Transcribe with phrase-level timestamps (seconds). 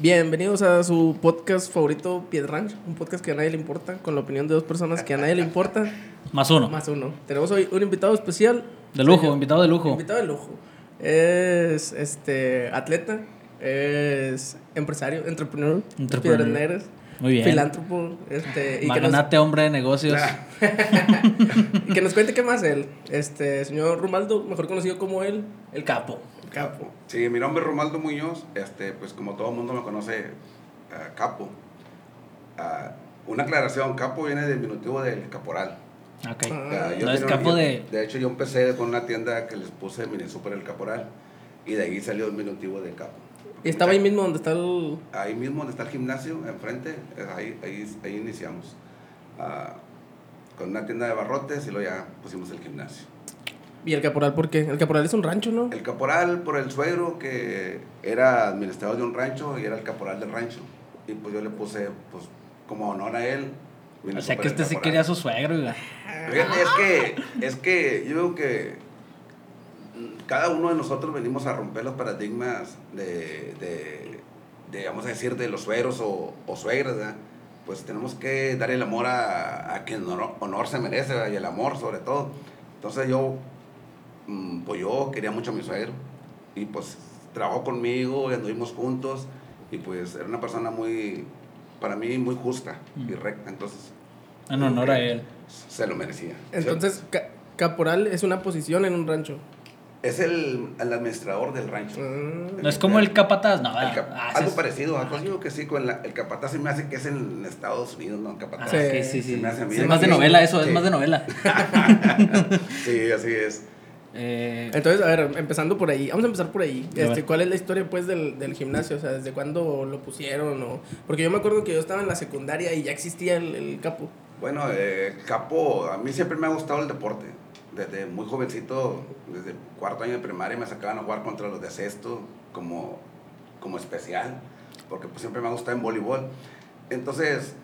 [0.00, 4.20] Bienvenidos a su podcast favorito, Piedranch, un podcast que a nadie le importa, con la
[4.20, 5.92] opinión de dos personas que a nadie le importa.
[6.32, 6.68] Más uno.
[6.68, 7.12] Más uno.
[7.26, 8.62] Tenemos hoy un invitado especial.
[8.94, 9.90] De lujo, invitado de lujo.
[9.90, 10.50] Invitado de lujo.
[11.00, 13.22] Es este atleta,
[13.60, 16.46] es empresario, entrepreneur, Entrepreneur.
[16.46, 16.84] piedras
[17.18, 17.44] Muy bien.
[17.44, 20.20] filántropo, este, y que, nos, Magnate, hombre de negocios.
[21.88, 22.86] y que nos cuente qué más él.
[23.10, 26.20] Este señor Rumaldo, mejor conocido como él, el capo.
[26.50, 26.90] Capo.
[27.06, 30.26] Sí, mi nombre es Romaldo Muñoz, este, pues como todo el mundo me conoce,
[30.92, 31.48] ah, Capo.
[32.58, 32.92] Ah,
[33.26, 35.78] una aclaración, Capo viene del diminutivo del caporal.
[36.28, 36.46] Ok.
[36.50, 37.84] Ah, Ah, yo no es capo de.
[37.90, 41.08] De hecho, yo empecé con una tienda que les puse Mini Super el Caporal,
[41.64, 43.12] y de ahí salió el diminutivo del Capo.
[43.62, 44.98] Y estaba ahí mismo donde está el...
[45.12, 48.76] Ahí mismo donde está el gimnasio, enfrente, es ahí, ahí, ahí iniciamos.
[50.56, 53.06] Con una tienda de barrotes y luego ya pusimos el gimnasio.
[53.84, 54.60] ¿Y el caporal por qué?
[54.60, 55.70] El caporal es un rancho, ¿no?
[55.72, 60.20] El caporal por el suegro que era administrador de un rancho y era el caporal
[60.20, 60.60] del rancho.
[61.06, 62.24] Y pues yo le puse, pues,
[62.68, 63.50] como honor a él.
[64.16, 65.56] O sea que este sí quería a su suegro.
[66.30, 68.76] Fíjate, es que, es que yo digo que
[70.26, 74.20] cada uno de nosotros venimos a romper los paradigmas de, de,
[74.70, 77.16] de, vamos a decir, de los suegros o, o suegras, ¿verdad?
[77.66, 81.32] Pues tenemos que dar el amor a, a quien honor, honor se merece, ¿verdad?
[81.32, 82.30] y el amor sobre todo.
[82.76, 83.36] Entonces yo,
[84.66, 85.92] pues yo quería mucho a mi suegro
[86.54, 86.96] y pues
[87.34, 89.26] trabajó conmigo y anduvimos juntos
[89.70, 91.24] y pues era una persona muy,
[91.80, 93.20] para mí, muy justa y Mm.
[93.22, 93.92] recta, entonces
[94.50, 95.22] En honor a él.
[95.68, 96.34] se lo merecía.
[96.52, 99.36] Entonces, ca- caporal es una posición en un rancho.
[100.00, 101.98] Es el, el administrador del rancho.
[102.00, 102.62] Mm.
[102.62, 103.70] No es como el capataz, no.
[103.80, 106.58] El cap- ah, algo es- parecido, algo digo que sí, con la- el capataz se
[106.60, 108.30] me hace que es en Estados Unidos, ¿no?
[108.30, 108.72] El capataz.
[108.72, 109.34] Ah, Sí, sí, sí.
[109.34, 109.74] se me hace a mí.
[109.76, 110.68] Es más de novela eso, Sí.
[110.68, 111.26] es más de novela.
[112.84, 113.62] Sí, así es.
[114.20, 116.88] Eh, Entonces, a ver, empezando por ahí, vamos a empezar por ahí.
[116.96, 117.24] Este.
[117.24, 118.96] ¿Cuál es la historia pues del, del gimnasio?
[118.96, 120.60] O sea, ¿desde cuándo lo pusieron?
[120.62, 120.80] O...
[121.06, 123.80] Porque yo me acuerdo que yo estaba en la secundaria y ya existía el, el
[123.80, 124.08] capo.
[124.40, 127.26] Bueno, eh, Capo, a mí siempre me ha gustado el deporte.
[127.74, 131.70] Desde muy jovencito, desde cuarto año de primaria, me sacaban a jugar contra los de
[131.70, 132.20] sexto
[132.52, 132.98] como,
[133.60, 134.40] como especial,
[134.88, 136.28] porque pues siempre me ha gustado en voleibol.
[136.90, 137.54] Entonces,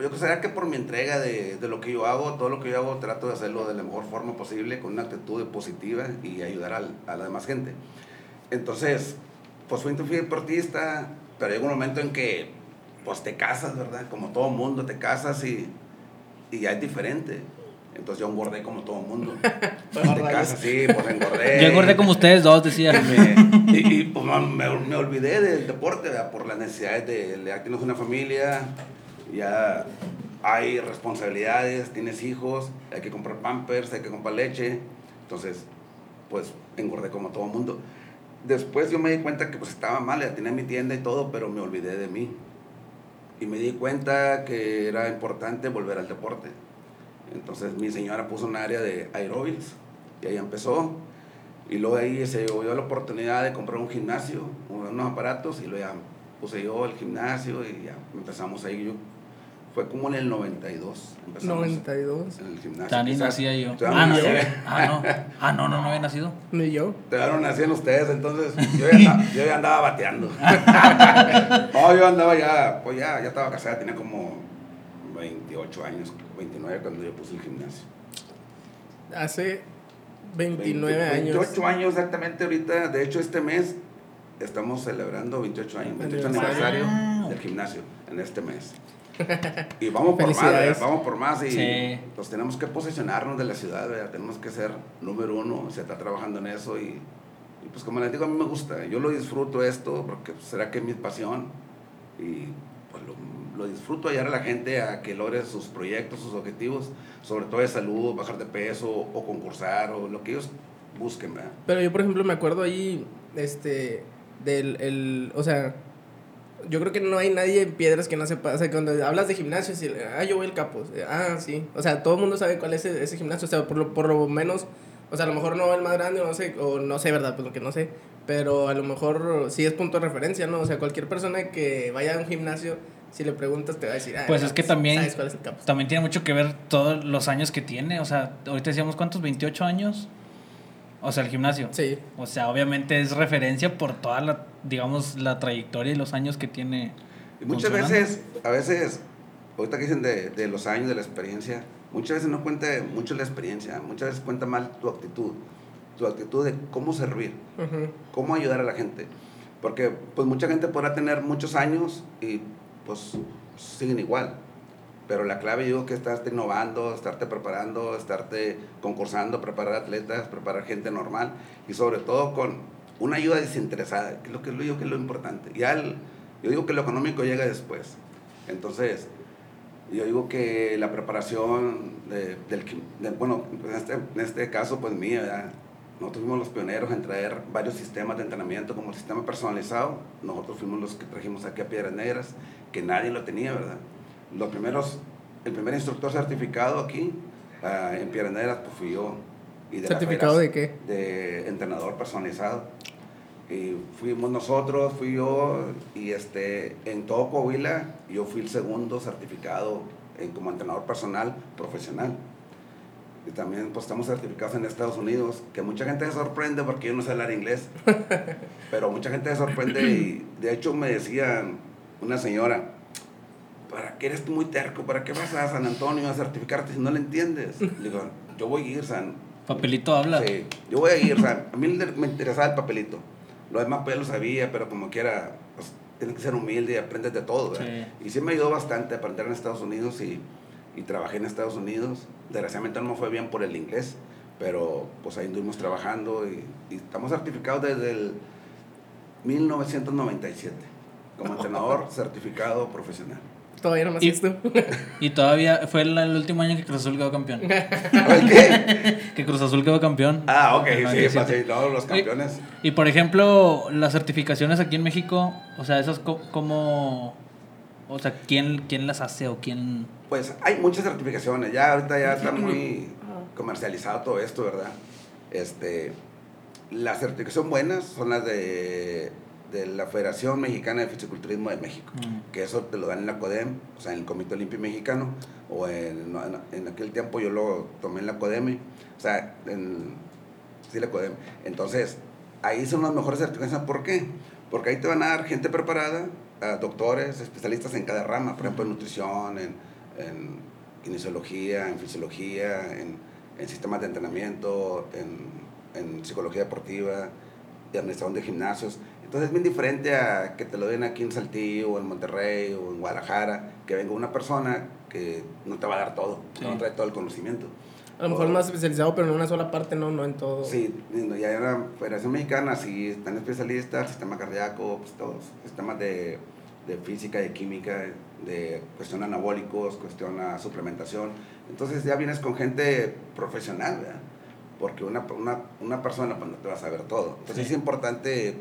[0.00, 2.70] yo creo que por mi entrega de, de lo que yo hago, todo lo que
[2.70, 6.42] yo hago, trato de hacerlo de la mejor forma posible, con una actitud positiva y
[6.42, 7.72] ayudar al- a la demás gente.
[8.50, 9.16] Entonces,
[9.68, 12.50] pues fui, fui deportista, pero llega un momento en que,
[13.04, 14.08] pues te casas, ¿verdad?
[14.10, 15.68] Como todo mundo, te casas y,
[16.50, 17.40] y ya es diferente.
[17.94, 19.34] Entonces yo engordé como todo mundo.
[19.92, 21.60] te casas, sí, pues engordé.
[21.62, 22.92] yo engordé como ustedes dos, decía.
[22.92, 26.30] Me- y, y, pues me, me- olvidé del deporte, ¿verdad?
[26.30, 28.60] por las necesidades de, ya tienes una familia,
[29.32, 29.86] ya
[30.42, 34.80] hay responsabilidades, tienes hijos, hay que comprar pampers, hay que comprar leche,
[35.22, 35.64] entonces
[36.30, 37.78] pues engordé como todo mundo.
[38.44, 41.32] Después yo me di cuenta que pues estaba mal, ya tenía mi tienda y todo,
[41.32, 42.30] pero me olvidé de mí.
[43.40, 46.48] Y me di cuenta que era importante volver al deporte.
[47.32, 49.74] Entonces mi señora puso un área de aeróbics
[50.22, 50.92] y ahí empezó.
[51.70, 55.84] Y luego ahí se dio la oportunidad de comprar un gimnasio, unos aparatos, y luego
[55.84, 55.92] ya
[56.40, 58.84] puse yo el gimnasio y ya empezamos ahí.
[58.86, 58.92] Yo,
[59.78, 61.14] fue como en el 92.
[61.28, 62.38] Empezamos 92.
[62.40, 62.86] En el gimnasio.
[62.88, 63.76] Tan ni Quizás- nacía yo.
[63.86, 64.16] Ah, no
[64.66, 65.02] ah, no.
[65.40, 66.32] Ah, no, no, no había nacido.
[66.50, 66.96] Ni yo.
[67.08, 70.26] Todavía no nacían ustedes, entonces yo ya andaba, yo ya andaba bateando.
[71.72, 74.36] no, yo andaba ya, pues ya, ya estaba casada, tenía como
[75.14, 77.84] 28 años, 29 cuando yo puse el gimnasio.
[79.14, 79.60] Hace
[80.36, 81.36] 29 20, años.
[81.36, 83.76] 28 años exactamente ahorita, de hecho este mes
[84.40, 86.66] estamos celebrando 28 años, 28 Aniversario.
[86.84, 87.30] aniversario Wow.
[87.30, 87.80] del gimnasio
[88.10, 88.72] en este mes.
[89.80, 90.42] Y vamos por más.
[90.42, 90.76] ¿verdad?
[90.80, 92.00] vamos por más y Sí.
[92.14, 94.10] pues tenemos que posicionarnos de la ciudad, ¿verdad?
[94.10, 94.70] tenemos que ser
[95.00, 96.84] número uno, se está trabajando en eso y,
[97.64, 100.70] y, pues como les digo, a mí me gusta, yo lo disfruto esto porque será
[100.70, 101.46] que es mi pasión
[102.18, 102.46] y
[102.90, 103.14] pues lo,
[103.56, 106.90] lo disfruto ayudar a la gente a que logre sus proyectos, sus objetivos,
[107.22, 110.48] sobre todo de salud, bajar de peso o concursar o lo que ellos
[110.98, 111.50] busquen, ¿verdad?
[111.66, 113.04] Pero yo, por ejemplo, me acuerdo ahí,
[113.36, 114.02] este,
[114.44, 115.74] del, el, o sea,
[116.68, 119.28] yo creo que no hay nadie en piedras que no sepa, o sea, cuando hablas
[119.28, 122.36] de gimnasio, si, ah, yo voy al capo, ah, sí, o sea, todo el mundo
[122.36, 124.66] sabe cuál es ese, ese gimnasio, o sea, por lo, por lo menos,
[125.10, 127.34] o sea, a lo mejor no el más grande, no sé, o no sé, ¿verdad?
[127.36, 127.88] Pues lo que no sé,
[128.26, 130.60] pero a lo mejor sí es punto de referencia, ¿no?
[130.60, 132.76] O sea, cualquier persona que vaya a un gimnasio,
[133.10, 135.34] si le preguntas, te va a decir, ah, Pues es que también- ¿Sabes cuál es
[135.34, 135.64] el capo?
[135.64, 138.00] También tiene mucho que ver todos los años que tiene.
[138.00, 140.08] O sea, ahorita decíamos cuántos, 28 años.
[141.00, 141.68] O sea, el gimnasio.
[141.70, 141.98] Sí.
[142.16, 146.48] O sea, obviamente es referencia por toda la, digamos, la trayectoria y los años que
[146.48, 146.92] tiene.
[147.40, 149.00] Y muchas veces, a veces,
[149.56, 151.62] ahorita que dicen de, de los años, de la experiencia,
[151.92, 155.32] muchas veces no cuenta mucho la experiencia, muchas veces cuenta mal tu actitud,
[155.96, 157.90] tu actitud de cómo servir, Ujú.
[158.12, 159.06] cómo ayudar a la gente.
[159.62, 162.40] Porque pues mucha gente podrá tener muchos años y
[162.86, 163.12] pues
[163.56, 164.34] siguen igual.
[165.08, 170.64] Pero la clave yo digo que estarte innovando, estarte preparando, estarte concursando, preparar atletas, preparar
[170.64, 171.32] gente normal
[171.66, 172.58] y sobre todo con
[173.00, 175.50] una ayuda desinteresada, que es lo que yo que es lo importante.
[175.58, 175.96] Ya el,
[176.42, 177.96] yo digo que lo económico llega después.
[178.48, 179.08] Entonces,
[179.90, 182.64] yo digo que la preparación de, del,
[183.00, 185.50] de- bueno, en este, en este caso pues mía,
[186.00, 189.98] nosotros fuimos los pioneros en traer varios sistemas de entrenamiento como el sistema personalizado.
[190.22, 192.34] Nosotros fuimos los que trajimos aquí a Piedras Negras,
[192.72, 193.76] que nadie lo tenía, ¿verdad?
[194.36, 194.98] Los primeros,
[195.44, 197.12] el primer instructor certificado aquí
[197.62, 199.16] ah, en Piedras pues fui yo.
[199.70, 200.74] Y la ¿Certificado de qué?
[200.86, 202.64] de entrenador personalizado.
[203.50, 209.82] Y fuimos nosotros, fui yo, y este, en todo Coahuila yo fui el segundo certificado
[210.18, 212.14] en, como entrenador personal profesional.
[213.26, 216.94] Y también pues estamos certificados en Estados Unidos, que mucha gente se sorprende porque yo
[216.94, 217.68] no sé hablar inglés.
[218.70, 221.58] Pero mucha gente se sorprende y de hecho me decían
[222.00, 222.74] una señora,
[223.70, 224.82] ¿para qué eres tú muy terco?
[224.82, 227.60] ¿Para qué vas a San Antonio a certificarte si no le entiendes?
[227.60, 228.02] Le digo,
[228.38, 229.14] yo voy a ir, San,
[229.48, 230.22] Papelito habla.
[230.22, 232.98] Sí, yo voy a ir, sea, a mí me interesaba el papelito.
[233.50, 237.14] Lo demás pues lo sabía, pero como quiera, pues tienes que ser humilde y aprendes
[237.14, 237.88] de todo, ¿verdad?
[238.04, 240.20] Y sí me ayudó bastante a aprender en Estados Unidos y,
[240.76, 242.06] y trabajé en Estados Unidos.
[242.28, 243.96] Desgraciadamente no me fue bien por el inglés,
[244.38, 248.12] pero pues ahí estuvimos trabajando y, y estamos certificados desde el
[249.24, 250.54] 1997
[251.16, 253.18] como entrenador certificado profesional.
[253.60, 254.36] Todavía no me Y- asisto.
[255.00, 257.40] Y todavía fue el, el último año que Cruz Azul quedó campeón.
[257.50, 258.98] ¿El qué?
[259.16, 260.22] que Cruz Azul quedó campeón.
[260.26, 261.40] Ah, ok, sí, 97.
[261.42, 262.40] sí, no, los campeones.
[262.62, 267.14] Y por ejemplo, las certificaciones aquí en México, o sea, esas co- como...
[267.88, 269.86] O sea, ¿quién, ¿quién las hace o quién...?
[270.08, 272.88] Pues hay muchas certificaciones, ya ahorita ya está muy
[273.34, 274.68] comercializado todo esto, ¿verdad?
[275.30, 275.92] Este,
[276.70, 279.10] las certificaciones buenas son las de,
[279.52, 282.30] de la Federación Mexicana de Fisiculturismo de México, Mm.
[282.32, 285.08] que eso te lo dan en la CODEM, o sea, en el Comité Olímpico Mexicano,
[285.50, 288.58] o en, en, en aquel tiempo yo lo tomé en la CODEME,
[288.96, 289.94] o sea, en,
[290.70, 291.12] sí, la CODEM.
[291.44, 291.96] Entonces,
[292.42, 294.06] ahí son las mejores certificaciones, ¿por qué?
[294.50, 296.06] Porque ahí te van a dar gente preparada,
[296.40, 299.54] a doctores, especialistas en cada rama, por ejemplo, en nutrición, en,
[299.98, 300.36] en
[300.84, 302.96] kinesiología, en fisiología, en,
[303.38, 305.18] en sistemas de entrenamiento, en,
[305.74, 307.08] en psicología deportiva,
[307.72, 308.78] y administración de gimnasios.
[309.08, 312.52] Entonces es bien diferente a que te lo den aquí en Saltillo, o en Monterrey,
[312.52, 316.44] o en Guadalajara, que venga una persona que no te va a dar todo, Sí.
[316.44, 317.46] no trae todo el conocimiento.
[317.98, 320.44] A lo mejor O- más especializado, pero en una sola parte, no, no en todo.
[320.44, 320.74] Sí,
[321.18, 326.18] ya en la Federación Mexicana sí están especialistas, sistema cardíaco, pues todos, sistemas de,
[326.66, 327.86] de física, de química,
[328.26, 331.12] de cuestión anabólicos, cuestión a suplementación.
[331.48, 334.00] Entonces ya vienes con gente profesional, ¿verdad?
[334.60, 337.16] Porque una, una, una persona pues, no te va a saber todo.
[337.20, 337.52] Entonces Sí.
[337.54, 338.34] es importante,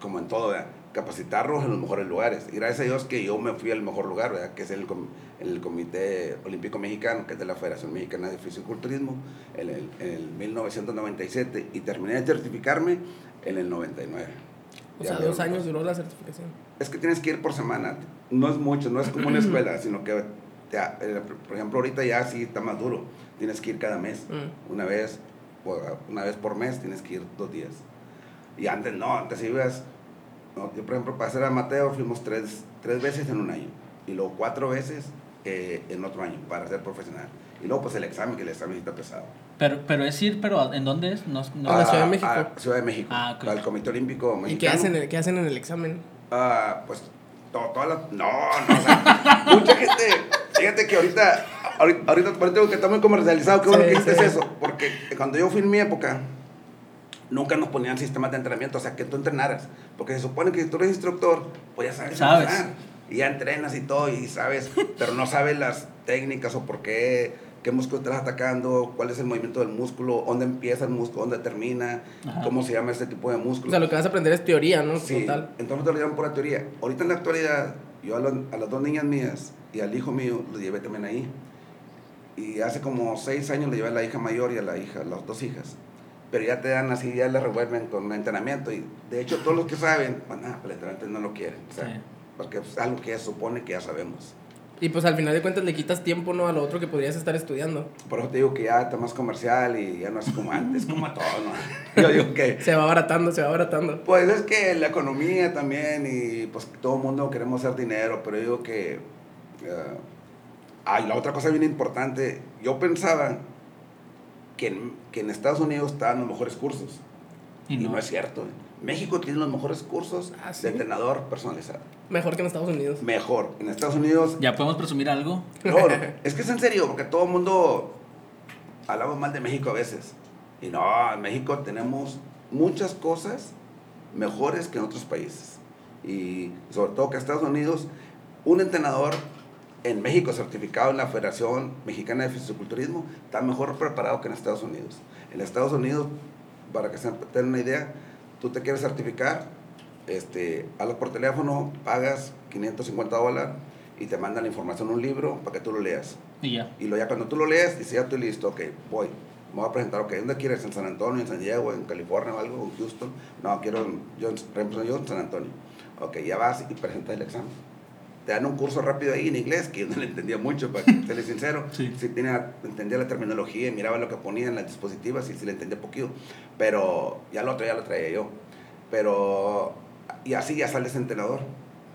[0.00, 0.66] como en todo, ¿verdad?
[0.92, 2.46] capacitarlos en los mejores lugares.
[2.50, 4.54] Y gracias a Dios que yo me fui al mejor lugar, ¿verdad?
[4.54, 5.08] que es el, com-
[5.40, 9.14] el Comité Olímpico Mexicano, que es de la Federación Mexicana de Fisiculturismo,
[9.58, 12.98] en el, en el 1997, y terminé de certificarme
[13.44, 14.26] en el 99.
[14.98, 16.46] O Ya sea, dos años duró la certificación.
[16.78, 17.98] Es que tienes que ir por semana.
[18.30, 20.24] No es mucho, no es como una escuela, sino que,
[20.70, 23.04] te- eh, por ejemplo, ahorita ya sí está más duro.
[23.38, 24.72] Tienes que ir cada mes, Mm.
[24.72, 25.20] una vez,
[26.08, 27.72] una vez por mes tienes que ir dos días.
[28.58, 29.82] Y antes no, antes ibas,
[30.56, 33.68] no, yo por ejemplo para ser amateur fuimos tres, tres veces en un año
[34.06, 35.06] y luego cuatro veces
[35.44, 37.28] eh, en otro año para ser profesional.
[37.62, 39.24] Y luego pues el examen, que el examen está pesado.
[39.58, 41.26] Pero, pero es ir, pero ¿en dónde es?
[41.26, 42.26] No, no- Ah, la Ciudad de A- México.
[42.28, 43.48] a Ciudad de México, Ah, ok.
[43.48, 44.52] al Comité Olímpico Mexicano.
[44.54, 46.00] ¿Y qué hacen, qué hacen en el examen?
[46.30, 47.02] Ah, pues
[47.52, 48.12] to- todas las.
[48.12, 48.24] No,
[48.68, 50.04] no, o sea, mucha gente.
[50.58, 51.46] Fíjate que ahorita.
[51.78, 53.60] Ahorita, ahorita, ahorita tengo que está muy comercializado.
[53.62, 54.24] Qué bueno Sí, que dices sí.
[54.24, 54.40] eso.
[54.60, 56.20] Porque cuando yo fui en mi época,
[57.30, 58.78] nunca nos ponían sistemas de entrenamiento.
[58.78, 59.68] O sea, que tú entrenaras.
[59.98, 62.18] Porque se supone que si tú eres instructor, pues ya sabes.
[62.18, 62.48] Sabes.
[63.10, 64.70] Y ya entrenas y todo, y sabes.
[64.98, 67.34] Pero no sabes las técnicas o por qué.
[67.62, 68.92] ¿Qué músculo estás atacando?
[68.96, 70.22] ¿Cuál es el movimiento del músculo?
[70.24, 71.22] ¿Dónde empieza el músculo?
[71.26, 72.02] ¿Dónde termina?
[72.24, 72.42] Ajá.
[72.44, 73.68] ¿Cómo se llama este tipo de músculo?
[73.68, 75.00] O sea, lo que vas a aprender es teoría, ¿no?
[75.00, 75.50] Sí, Total.
[75.58, 76.64] entonces te lo llevan por la teoría.
[76.80, 80.12] Ahorita en la actualidad, yo a, lo- a las dos niñas mías y al hijo
[80.12, 81.28] mío los llevé también ahí.
[82.36, 85.02] Y hace como seis años le llevé a la hija mayor y a la hija,
[85.04, 85.76] las dos hijas.
[86.30, 88.72] Pero ya te dan así, ya le revuelven con entrenamiento.
[88.72, 91.60] Y de hecho, todos los que saben, bueno, ah, pues el entrenamiento no lo quieren.
[91.70, 92.00] O sea, Sí.
[92.36, 94.34] Porque es algo que ya supone que ya sabemos.
[94.78, 96.48] Y pues al final de cuentas le quitas tiempo, ¿no?
[96.48, 97.88] A lo otro que podrías estar estudiando.
[98.10, 100.84] Por eso te digo que ya está más comercial y ya no es como antes,
[100.84, 102.02] como todo, ¿no?
[102.02, 104.04] Yo digo que Se va abaratando, se va abaratando.
[104.04, 108.36] Pues es que la economía también y pues todo el mundo queremos hacer dinero, pero
[108.36, 108.94] yo digo que...
[109.64, 109.96] eh,
[110.84, 113.38] ay, la otra cosa bien importante, yo pensaba
[114.58, 117.00] que en, que en Estados Unidos estaban los mejores cursos.
[117.70, 117.92] Y, Y no.
[117.92, 117.98] no.
[117.98, 118.44] es cierto.
[118.82, 120.64] México tiene los mejores cursos Ah, ¿sí?
[120.64, 121.78] de entrenador personalizado.
[122.10, 123.02] Mejor que en Estados Unidos.
[123.02, 123.48] Mejor.
[123.58, 125.42] En Estados Unidos ¿Ya podemos presumir algo?
[125.64, 125.94] No, no,
[126.24, 127.94] es que es en serio, porque todo el mundo
[128.86, 130.12] hablamos mal de México a veces.
[130.60, 130.82] Y no,
[131.14, 132.18] en México tenemos
[132.50, 133.52] muchas cosas
[134.14, 135.56] mejores que en otros países.
[136.04, 137.88] Y sobre todo que Estados Unidos,
[138.44, 139.14] un entrenador
[139.90, 144.62] en México certificado en la Federación Mexicana de Fisiculturismo está mejor preparado que en Estados
[144.62, 144.96] Unidos.
[145.32, 146.06] En Estados Unidos,
[146.72, 147.92] para que se tengan una idea,
[148.40, 149.46] tú te quieres certificar,
[150.06, 153.54] este, hablas por teléfono, pagas 550 dólares
[153.98, 156.16] y te mandan la información en un libro para que tú lo leas.
[156.42, 156.70] Y ya.
[156.78, 159.08] Y lo, ya cuando tú lo lees, dices, ya estoy listo, ok, voy.
[159.54, 160.64] Me voy a presentar, ok, ¿dónde quieres?
[160.64, 163.10] ¿En San Antonio, en San Diego, en California o algo, en Houston?
[163.42, 163.86] No, quiero,
[164.18, 165.48] yo, en- por ejemplo, yo en San Antonio.
[166.00, 167.48] Ok, ya vas y presentas el examen.
[168.26, 170.84] Te dan un curso rápido ahí en inglés, que yo no le entendía mucho, para
[171.06, 171.66] serles sincero.
[171.70, 171.94] Sí.
[171.98, 175.46] Sí tenía, entendía la terminología y miraba lo que ponían en las dispositivas y sí
[175.46, 176.10] le entendía poquito.
[176.58, 178.28] Pero ya lo otro ya lo traía yo.
[178.90, 179.72] Pero,
[180.24, 181.40] y así ya sales entrenador.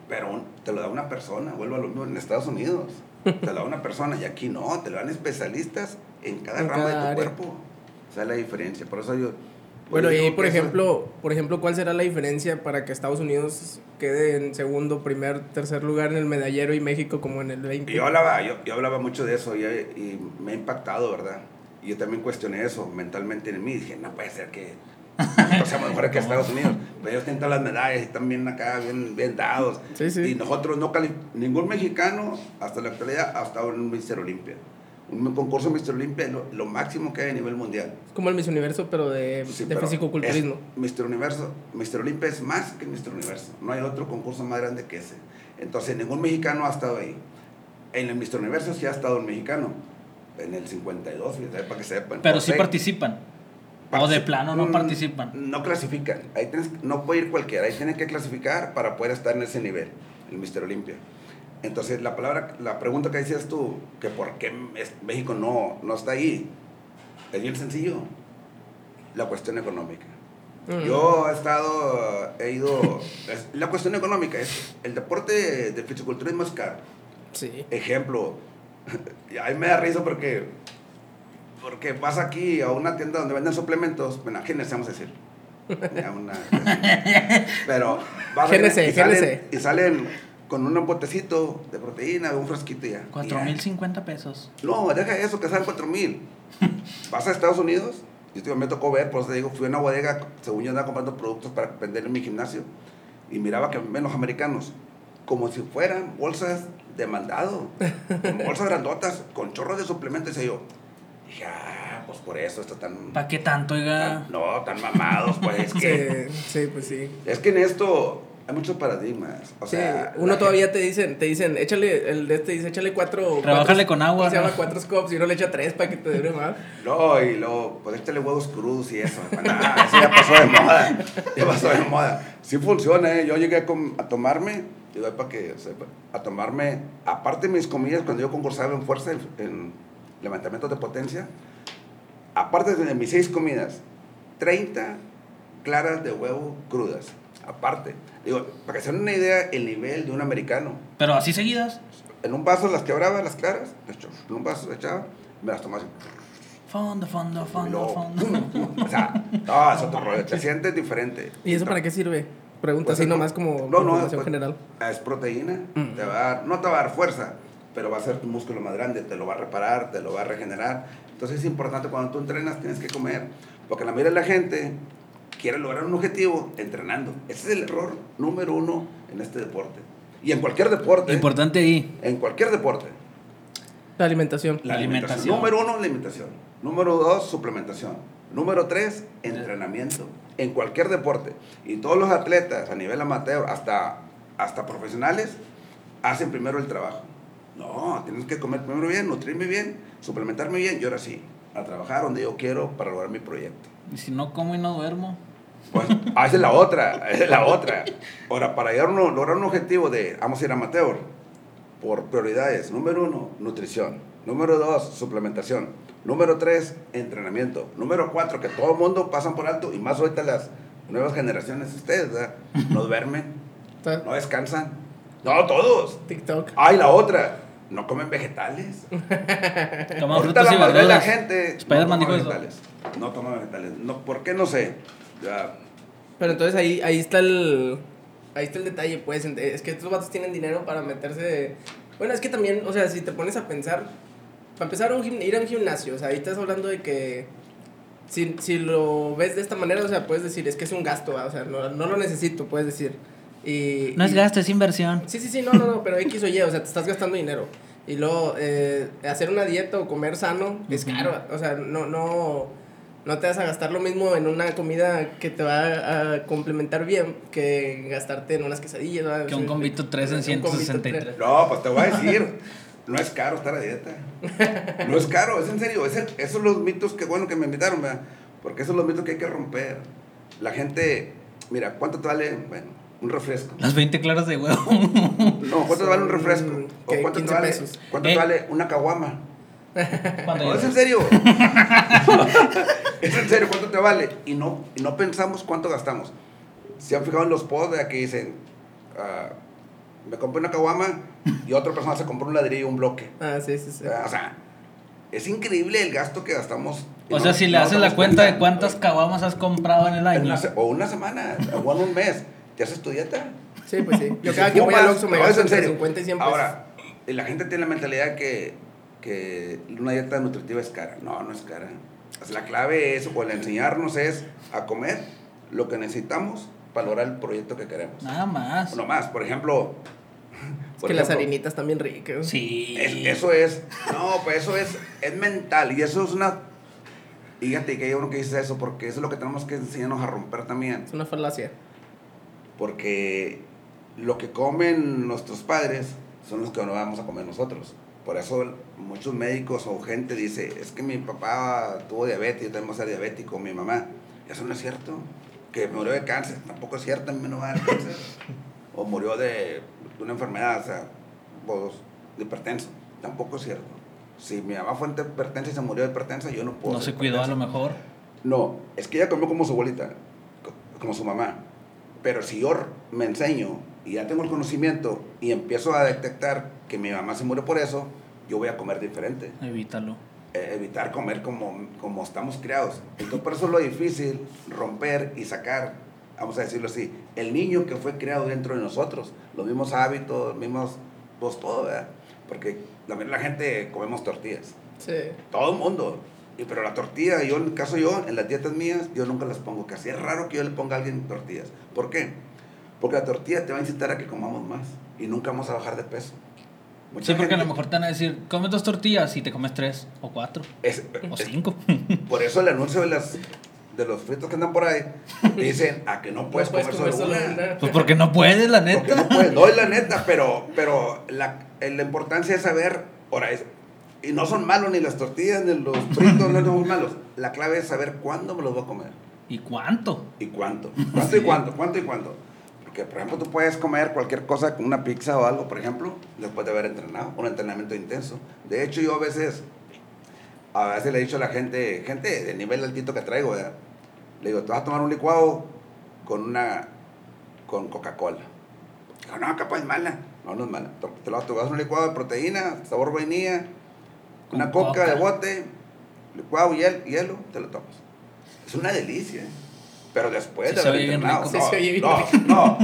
[0.08, 2.86] Pero te lo da una persona, vuelvo a lo mismo en Estados Unidos.
[3.24, 6.70] Te lo da una persona y aquí no, te lo dan especialistas en cada En
[6.70, 7.16] rama cada de tu área.
[7.16, 7.56] cuerpo.
[8.12, 8.86] Esa es la diferencia.
[8.88, 9.32] Por eso yo.
[9.92, 14.38] Bueno, y por ejemplo, por ejemplo, ¿cuál será la diferencia para que Estados Unidos quede
[14.38, 17.92] en segundo, primer, tercer lugar en el medallero y México como en el 20?
[17.94, 21.42] Yo hablaba, yo, yo hablaba mucho de eso y, y me ha impactado, ¿verdad?
[21.84, 23.74] Y yo también cuestioné eso mentalmente en mí.
[23.74, 24.74] Dije, no puede ser que
[25.18, 26.72] nosotros seamos mejores que Estados Unidos.
[27.00, 29.80] Pero ellos tienen todas las medallas y están bien acá, bien, bien dados.
[29.96, 30.22] Sí, sí.
[30.22, 34.56] Y nosotros no cali- ningún mexicano hasta la actualidad ha estado en un Mister Olimpia.
[35.12, 37.94] Un concurso Mister Olimpia es lo, lo máximo que hay a nivel mundial.
[38.08, 40.56] Es como el Miss Universo, pero de, Sí, de pero fisicoculturismo.
[40.84, 41.06] es Mr.
[41.06, 42.00] Universo, Mr.
[42.02, 43.10] Olimpia es más que Mr.
[43.14, 43.52] Universo.
[43.62, 45.16] No hay otro concurso más grande que ese.
[45.60, 47.16] Entonces, ningún mexicano ha estado ahí.
[47.94, 48.40] En el Mr.
[48.40, 49.74] Universo sí ha estado un mexicano.
[50.38, 52.20] En el 52, fíjate, para que sepan.
[52.24, 53.20] Pero sí participan.
[53.92, 55.32] O de plano no Mm, participan.
[55.52, 56.22] No clasifican.
[56.36, 57.66] Ahí tienes- no puede ir cualquiera.
[57.68, 59.90] Ahí tienen que clasificar para poder estar en ese nivel,
[60.32, 60.64] el Mr.
[60.64, 60.96] Olimpia.
[61.64, 64.52] Entonces, la palabra, la pregunta que decías tú, que por qué
[65.04, 66.50] México no, no está ahí,
[67.32, 67.98] es bien sencillo.
[69.16, 70.06] La cuestión económica.
[70.68, 70.86] Mm.
[70.86, 73.00] Yo he estado, he ido,
[73.30, 76.78] es- la cuestión económica es, el deporte de fisiculturismo es caro.
[77.34, 77.66] Sí.
[77.70, 78.36] Ejemplo,
[79.32, 80.46] y a mí me da risa porque,
[81.62, 84.42] porque vas aquí a una tienda donde venden suplementos, bueno,
[84.72, 85.10] vamos a decir.
[85.72, 86.34] Una-
[87.68, 88.00] pero
[88.36, 90.08] vas a- y salen, y salen
[90.52, 93.06] con un botecito de proteína, un frasquito ya.
[93.10, 94.52] Cuatro mil cincuenta pesos.
[94.64, 96.20] No, deja eso, que salen cuatro mil.
[97.10, 98.02] Vas a Estados Unidos,
[98.36, 100.72] y esto me tocó ver, por eso te digo, fui a una bodega, según yo
[100.72, 102.64] andaba comprando productos para vender en mi gimnasio,
[103.32, 104.74] y miraba que ven los americanos,
[105.26, 106.66] como si fueran bolsas
[106.98, 107.70] de mandado,
[108.22, 110.60] como bolsas grandotas, con chorros de suplementos, y yo,
[111.28, 113.14] dije, ah, pues por eso está tan...
[113.14, 114.26] ¿Para qué tanto, oiga?
[114.26, 116.28] tan- no, tan mamados, pues es que...
[116.30, 117.10] Sí, sí, pues sí.
[117.26, 120.14] Es que en esto hay muchos paradigmas, o Sí, sea...
[120.18, 123.42] uno la todavía te dicen, te dicen, échale, el de este dice, échale cuatro.
[123.44, 124.42] Cuatro- con agua, ¿cómo Se ¿no?
[124.42, 126.56] llama cuatro scopes y uno le echa tres para que te dure más.
[126.84, 129.22] No, y luego, pues échale huevos crudos y eso.
[129.32, 130.98] Nah, eso ya pasó de moda.
[131.38, 132.36] Ya pasó de moda.
[132.42, 133.26] Sí funciona, ¿eh?
[133.28, 133.66] Yo llegué a,
[134.10, 138.82] tomarme, digo, para que sepa, a tomarme, aparte de mis comidas, cuando yo concursaba en
[138.84, 139.74] fuerza, en, en
[140.24, 141.28] levantamientos de potencia,
[142.36, 143.80] aparte de mis seis comidas,
[144.40, 144.98] 30
[145.64, 147.08] claras de huevo crudas.
[147.48, 147.96] Aparte.
[148.26, 150.74] Digo, para que se den una idea, el nivel de un americano.
[150.98, 151.82] Pero así seguidas.
[152.24, 153.74] En un vaso las quebraba, las claras,
[154.30, 155.08] en un vaso las echaba,
[155.42, 155.92] me las tomaba así.
[156.68, 158.26] Fondo, fondo, fondo, luego, fondo.
[158.26, 158.86] pum, pum.
[158.86, 160.24] O sea, no, es otro rollo.
[160.24, 161.32] Te sientes diferente.
[161.44, 162.26] ¿Y eso para qué sirve?
[162.62, 164.56] Pregunta Pues así es nomás como no, no, información pues, general.
[164.90, 165.60] Es proteína.
[165.76, 165.96] Mm.
[165.96, 167.34] Te va a dar, no te va a dar fuerza,
[167.74, 170.14] pero va a hacer tu músculo más grande, te lo va a reparar, te lo
[170.14, 170.86] va a regenerar.
[171.12, 173.28] Entonces es importante cuando tú entrenas, tienes que comer.
[173.68, 174.74] Porque la mayoría de la gente
[175.42, 177.14] quiere lograr un objetivo entrenando.
[177.28, 179.80] Ese es el error número uno en este deporte.
[180.24, 181.12] Y en cualquier deporte.
[181.14, 181.98] Importante ahí.
[182.04, 182.86] En cualquier deporte.
[183.98, 184.62] La alimentación.
[184.64, 185.36] La alimentación.
[185.36, 186.28] Número uno, la alimentación.
[186.62, 187.98] Número dos, suplementación.
[188.34, 190.08] Número tres, entrenamiento.
[190.38, 191.34] En cualquier deporte.
[191.66, 194.02] Y todos los atletas a nivel amateur, hasta,
[194.38, 195.36] hasta profesionales,
[196.04, 197.02] hacen primero el trabajo.
[197.58, 201.22] No, tienes que comer primero bien, nutrirme bien, suplementarme bien y ahora sí,
[201.54, 203.70] a trabajar donde yo quiero para lograr mi proyecto.
[203.94, 205.18] Y si no como y no duermo.
[205.72, 207.86] Pues, ah, esa es la otra, esa es la otra.
[208.30, 210.98] Ahora, para llegar uno- lograr un objetivo de, vamos a ir amateur,
[211.82, 214.00] por prioridades, número uno, nutrición.
[214.26, 215.70] Número dos, suplementación.
[216.04, 217.68] Número tres, entrenamiento.
[217.78, 220.50] Número cuatro, que todo el mundo pasan por alto, y más ahorita las
[220.90, 222.36] nuevas generaciones, ustedes, ¿verdad?
[222.70, 223.24] No duermen,
[224.06, 224.74] no descansan.
[225.24, 226.00] No, todos.
[226.08, 226.50] TikTok.
[226.56, 227.38] Ay, la otra,
[227.70, 228.86] no comen vegetales.
[230.00, 231.04] Toma Ahorita frutas la y mayoría de la verduras.
[231.04, 232.30] gente Spider-Man no toma dijo eso.
[232.30, 232.60] vegetales.
[233.00, 233.72] No toma vegetales.
[233.78, 234.34] No, ¿Por qué?
[234.34, 234.76] No sé.
[235.24, 235.56] Ya,
[236.20, 237.78] Pero entonces ahí, ahí está el.
[238.34, 239.26] Ahí está el detalle, pues.
[239.26, 241.56] Es que estos vatos tienen dinero para meterse.
[241.98, 243.84] Bueno, es que también, o sea, si te pones a pensar.
[244.56, 247.26] Para empezar, un gim- ir a un gimnasio, o sea, ahí estás hablando de que.
[248.10, 250.84] Si, si lo ves de esta manera, o sea, puedes decir, es que es un
[250.84, 251.26] gasto, ¿va?
[251.26, 252.92] o sea, no, no lo necesito, puedes decir.
[253.46, 255.02] Y, No es y- gasto, es inversión.
[255.08, 257.16] Sí, sí, sí, no, no, no, pero X o Y, o sea, te estás gastando
[257.16, 257.48] dinero.
[257.88, 261.24] Y luego, eh, hacer una dieta o comer sano es caro.
[261.32, 262.48] O sea, no, no,
[263.06, 266.86] no te vas a gastar lo mismo en una comida que te va a complementar
[266.86, 269.06] bien que gastarte en unas quesadillas.
[269.06, 269.26] ¿verdad?
[269.26, 271.04] Que un convito tres en un convito 163.
[271.04, 271.18] tres.
[271.18, 272.28] No, pues te voy a decir,
[272.88, 273.92] no es caro estar a dieta.
[274.88, 275.86] No es caro, es en serio.
[275.86, 278.02] es el- esos son los mitos que bueno que me invitaron, ¿verdad?
[278.44, 279.78] Porque esos son los mitos que hay que romper.
[280.40, 281.14] La gente,
[281.50, 282.38] mira, ¿cuánto te vale?
[282.50, 282.66] Bueno,
[283.02, 283.56] un refresco.
[283.60, 284.62] Las 20 claras de huevo.
[285.42, 286.52] No, ¿cuánto te vale un refresco?
[286.86, 287.80] ¿O cuánto te 15 vale, pesos.
[287.90, 288.14] ¿cuánto Eh.
[288.14, 289.20] te vale una caguama?
[289.74, 291.00] No, es en serio.
[293.02, 294.10] es en serio, ¿cuánto te vale?
[294.26, 296.12] Y no, y no pensamos cuánto gastamos.
[296.78, 298.34] Se han fijado en los posts de que dicen,
[298.98, 299.30] ah,
[300.10, 300.88] me compré una caguama
[301.48, 303.10] y otra persona se compró un ladrillo, un bloque.
[303.20, 303.84] Ah, sí, sí, sí.
[303.86, 304.34] O sea,
[305.12, 306.86] es increíble el gasto que gastamos.
[307.10, 309.88] y O no- sea, si le no haces la cuenta de cuántas caguamas has comprado
[309.88, 310.26] en el En año.
[310.26, 312.24] una se- o una semana, o en un mes.
[312.58, 313.30] ¿Te haces tu dieta?
[313.68, 314.10] Sí, pues sí.
[314.22, 315.70] Yo Y cada que voy al Oxxo me gasto en entre serio.
[315.72, 316.32] 50 y 100 pesos.
[316.32, 316.66] Ahora,
[317.08, 318.54] y la gente tiene la mentalidad que,
[319.02, 320.98] que una dieta nutritiva es cara.
[321.02, 321.70] No, no es cara.
[322.22, 325.00] O sea, la clave es, o el enseñarnos es a comer
[325.52, 328.02] lo que necesitamos para lograr el proyecto que queremos.
[328.04, 328.76] Nada más.
[328.76, 329.76] No más, por ejemplo...
[330.76, 332.28] es por que las harinitas están bien ricas.
[332.28, 332.78] Sí.
[332.80, 336.40] es- eso es, no, pues eso es, es mental y eso es una...
[337.42, 339.56] y Fíjate que hay uno que dice eso porque eso es lo que tenemos que
[339.56, 340.84] enseñarnos a romper también.
[340.86, 341.52] Es una falacia.
[342.58, 343.42] porque
[343.98, 345.88] lo que comen nuestros padres
[346.30, 347.74] son los que no vamos a comer nosotros.
[348.06, 348.44] Por eso
[348.78, 352.78] muchos médicos o gente dice, es que mi papá tuvo diabetes, yo también voy a
[352.78, 353.86] ser diabético, mi mamá.
[354.30, 354.94] Eso no es cierto.
[355.52, 357.96] Que murió de cáncer, tampoco es cierto, a mí me no va a dar cáncer.
[358.76, 359.62] o murió de
[360.00, 360.88] una enfermedad, o sea,
[361.46, 361.74] vos,
[362.18, 362.68] de hipertenso,
[363.02, 363.64] tampoco es cierto.
[364.18, 366.76] Si mi mamá fue hipertensa y se murió de hipertensa, yo no puedo.
[366.76, 367.72] No se cuidó a lo mejor.
[368.24, 369.90] No, es que ella comió como su abuelita,
[370.44, 371.36] co- como su mamá.
[372.02, 372.54] Pero si yo
[372.92, 377.24] me enseño y ya tengo el conocimiento y empiezo a detectar que mi mamá se
[377.26, 377.88] murió por eso,
[378.30, 379.32] yo voy a comer diferente.
[379.42, 379.96] Evítalo.
[380.34, 382.82] Eh, evitar comer como, como estamos criados.
[382.98, 385.74] Entonces, por eso es lo difícil romper y sacar,
[386.18, 390.30] vamos a decirlo así, el niño que fue criado dentro de nosotros, los mismos hábitos,
[390.30, 390.78] los mismos,
[391.20, 391.90] pues todo, ¿verdad?
[392.30, 392.58] Porque
[392.88, 394.54] la mayoría de la gente comemos tortillas.
[394.78, 394.94] Sí.
[395.32, 396.00] Todo el mundo.
[396.38, 399.26] Y, pero la tortilla, yo en el caso yo, en las dietas mías, yo nunca
[399.26, 399.90] las pongo casi.
[399.90, 401.48] Es raro que yo le ponga a alguien tortillas.
[401.76, 402.14] ¿Por qué?
[402.80, 404.62] Porque la tortilla te va a incitar a que comamos más.
[404.98, 406.14] Y nunca vamos a bajar de peso.
[406.94, 409.32] Mucha Sí, porque a lo mejor te van a decir, come dos tortillas y te
[409.32, 411.56] comes tres o cuatro es- o es- cinco.
[412.10, 413.18] por eso el anuncio de, las,
[413.78, 414.82] de los fritos que andan por ahí,
[415.38, 417.58] dicen a que no puedes, No puedes comer, comer solo una.
[417.60, 418.96] Pues porque no puedes, la Porque neta.
[418.96, 419.34] no puedes.
[419.34, 423.46] Doy la neta, pero, pero la, la importancia es saber, ahora es,
[424.04, 426.92] y no son malos ni las tortillas ni los fritos, no son malos.
[427.16, 428.88] La clave es saber cuándo me los voy a comer.
[429.30, 430.06] ¿Y cuánto?
[430.20, 430.72] ¿Y cuánto?
[430.94, 431.52] ¿Cuánto y cuánto?
[431.54, 432.16] ¿Cuánto y cuánto?
[432.72, 435.94] Porque, por ejemplo, tú puedes comer cualquier cosa con una pizza o algo, por ejemplo,
[436.18, 438.18] después de haber entrenado, un entrenamiento intenso.
[438.46, 439.44] De hecho, yo a veces,
[440.54, 443.52] a veces le he dicho a la gente, gente de nivel altito que traigo, ¿verdad?
[444.22, 445.44] le digo, te vas a tomar un licuado
[446.06, 446.70] con una,
[447.46, 448.20] con Coca-Cola.
[449.04, 449.98] Digo, no, capaz es mala.
[450.24, 450.70] No, no es mala.
[450.80, 453.48] Te, lo vas a tomar un licuado de proteína, sabor vainilla,
[454.32, 455.44] una coca, de bote,
[456.16, 457.76] licuado, hiel, hielo, te lo tomas.
[458.48, 459.24] Es una delicia.
[459.24, 459.41] ¿eh?
[459.94, 461.24] Pero después Sí, de haber entrenado.
[461.26, 461.32] rico.
[461.38, 462.58] Sí, se oye bien no, no.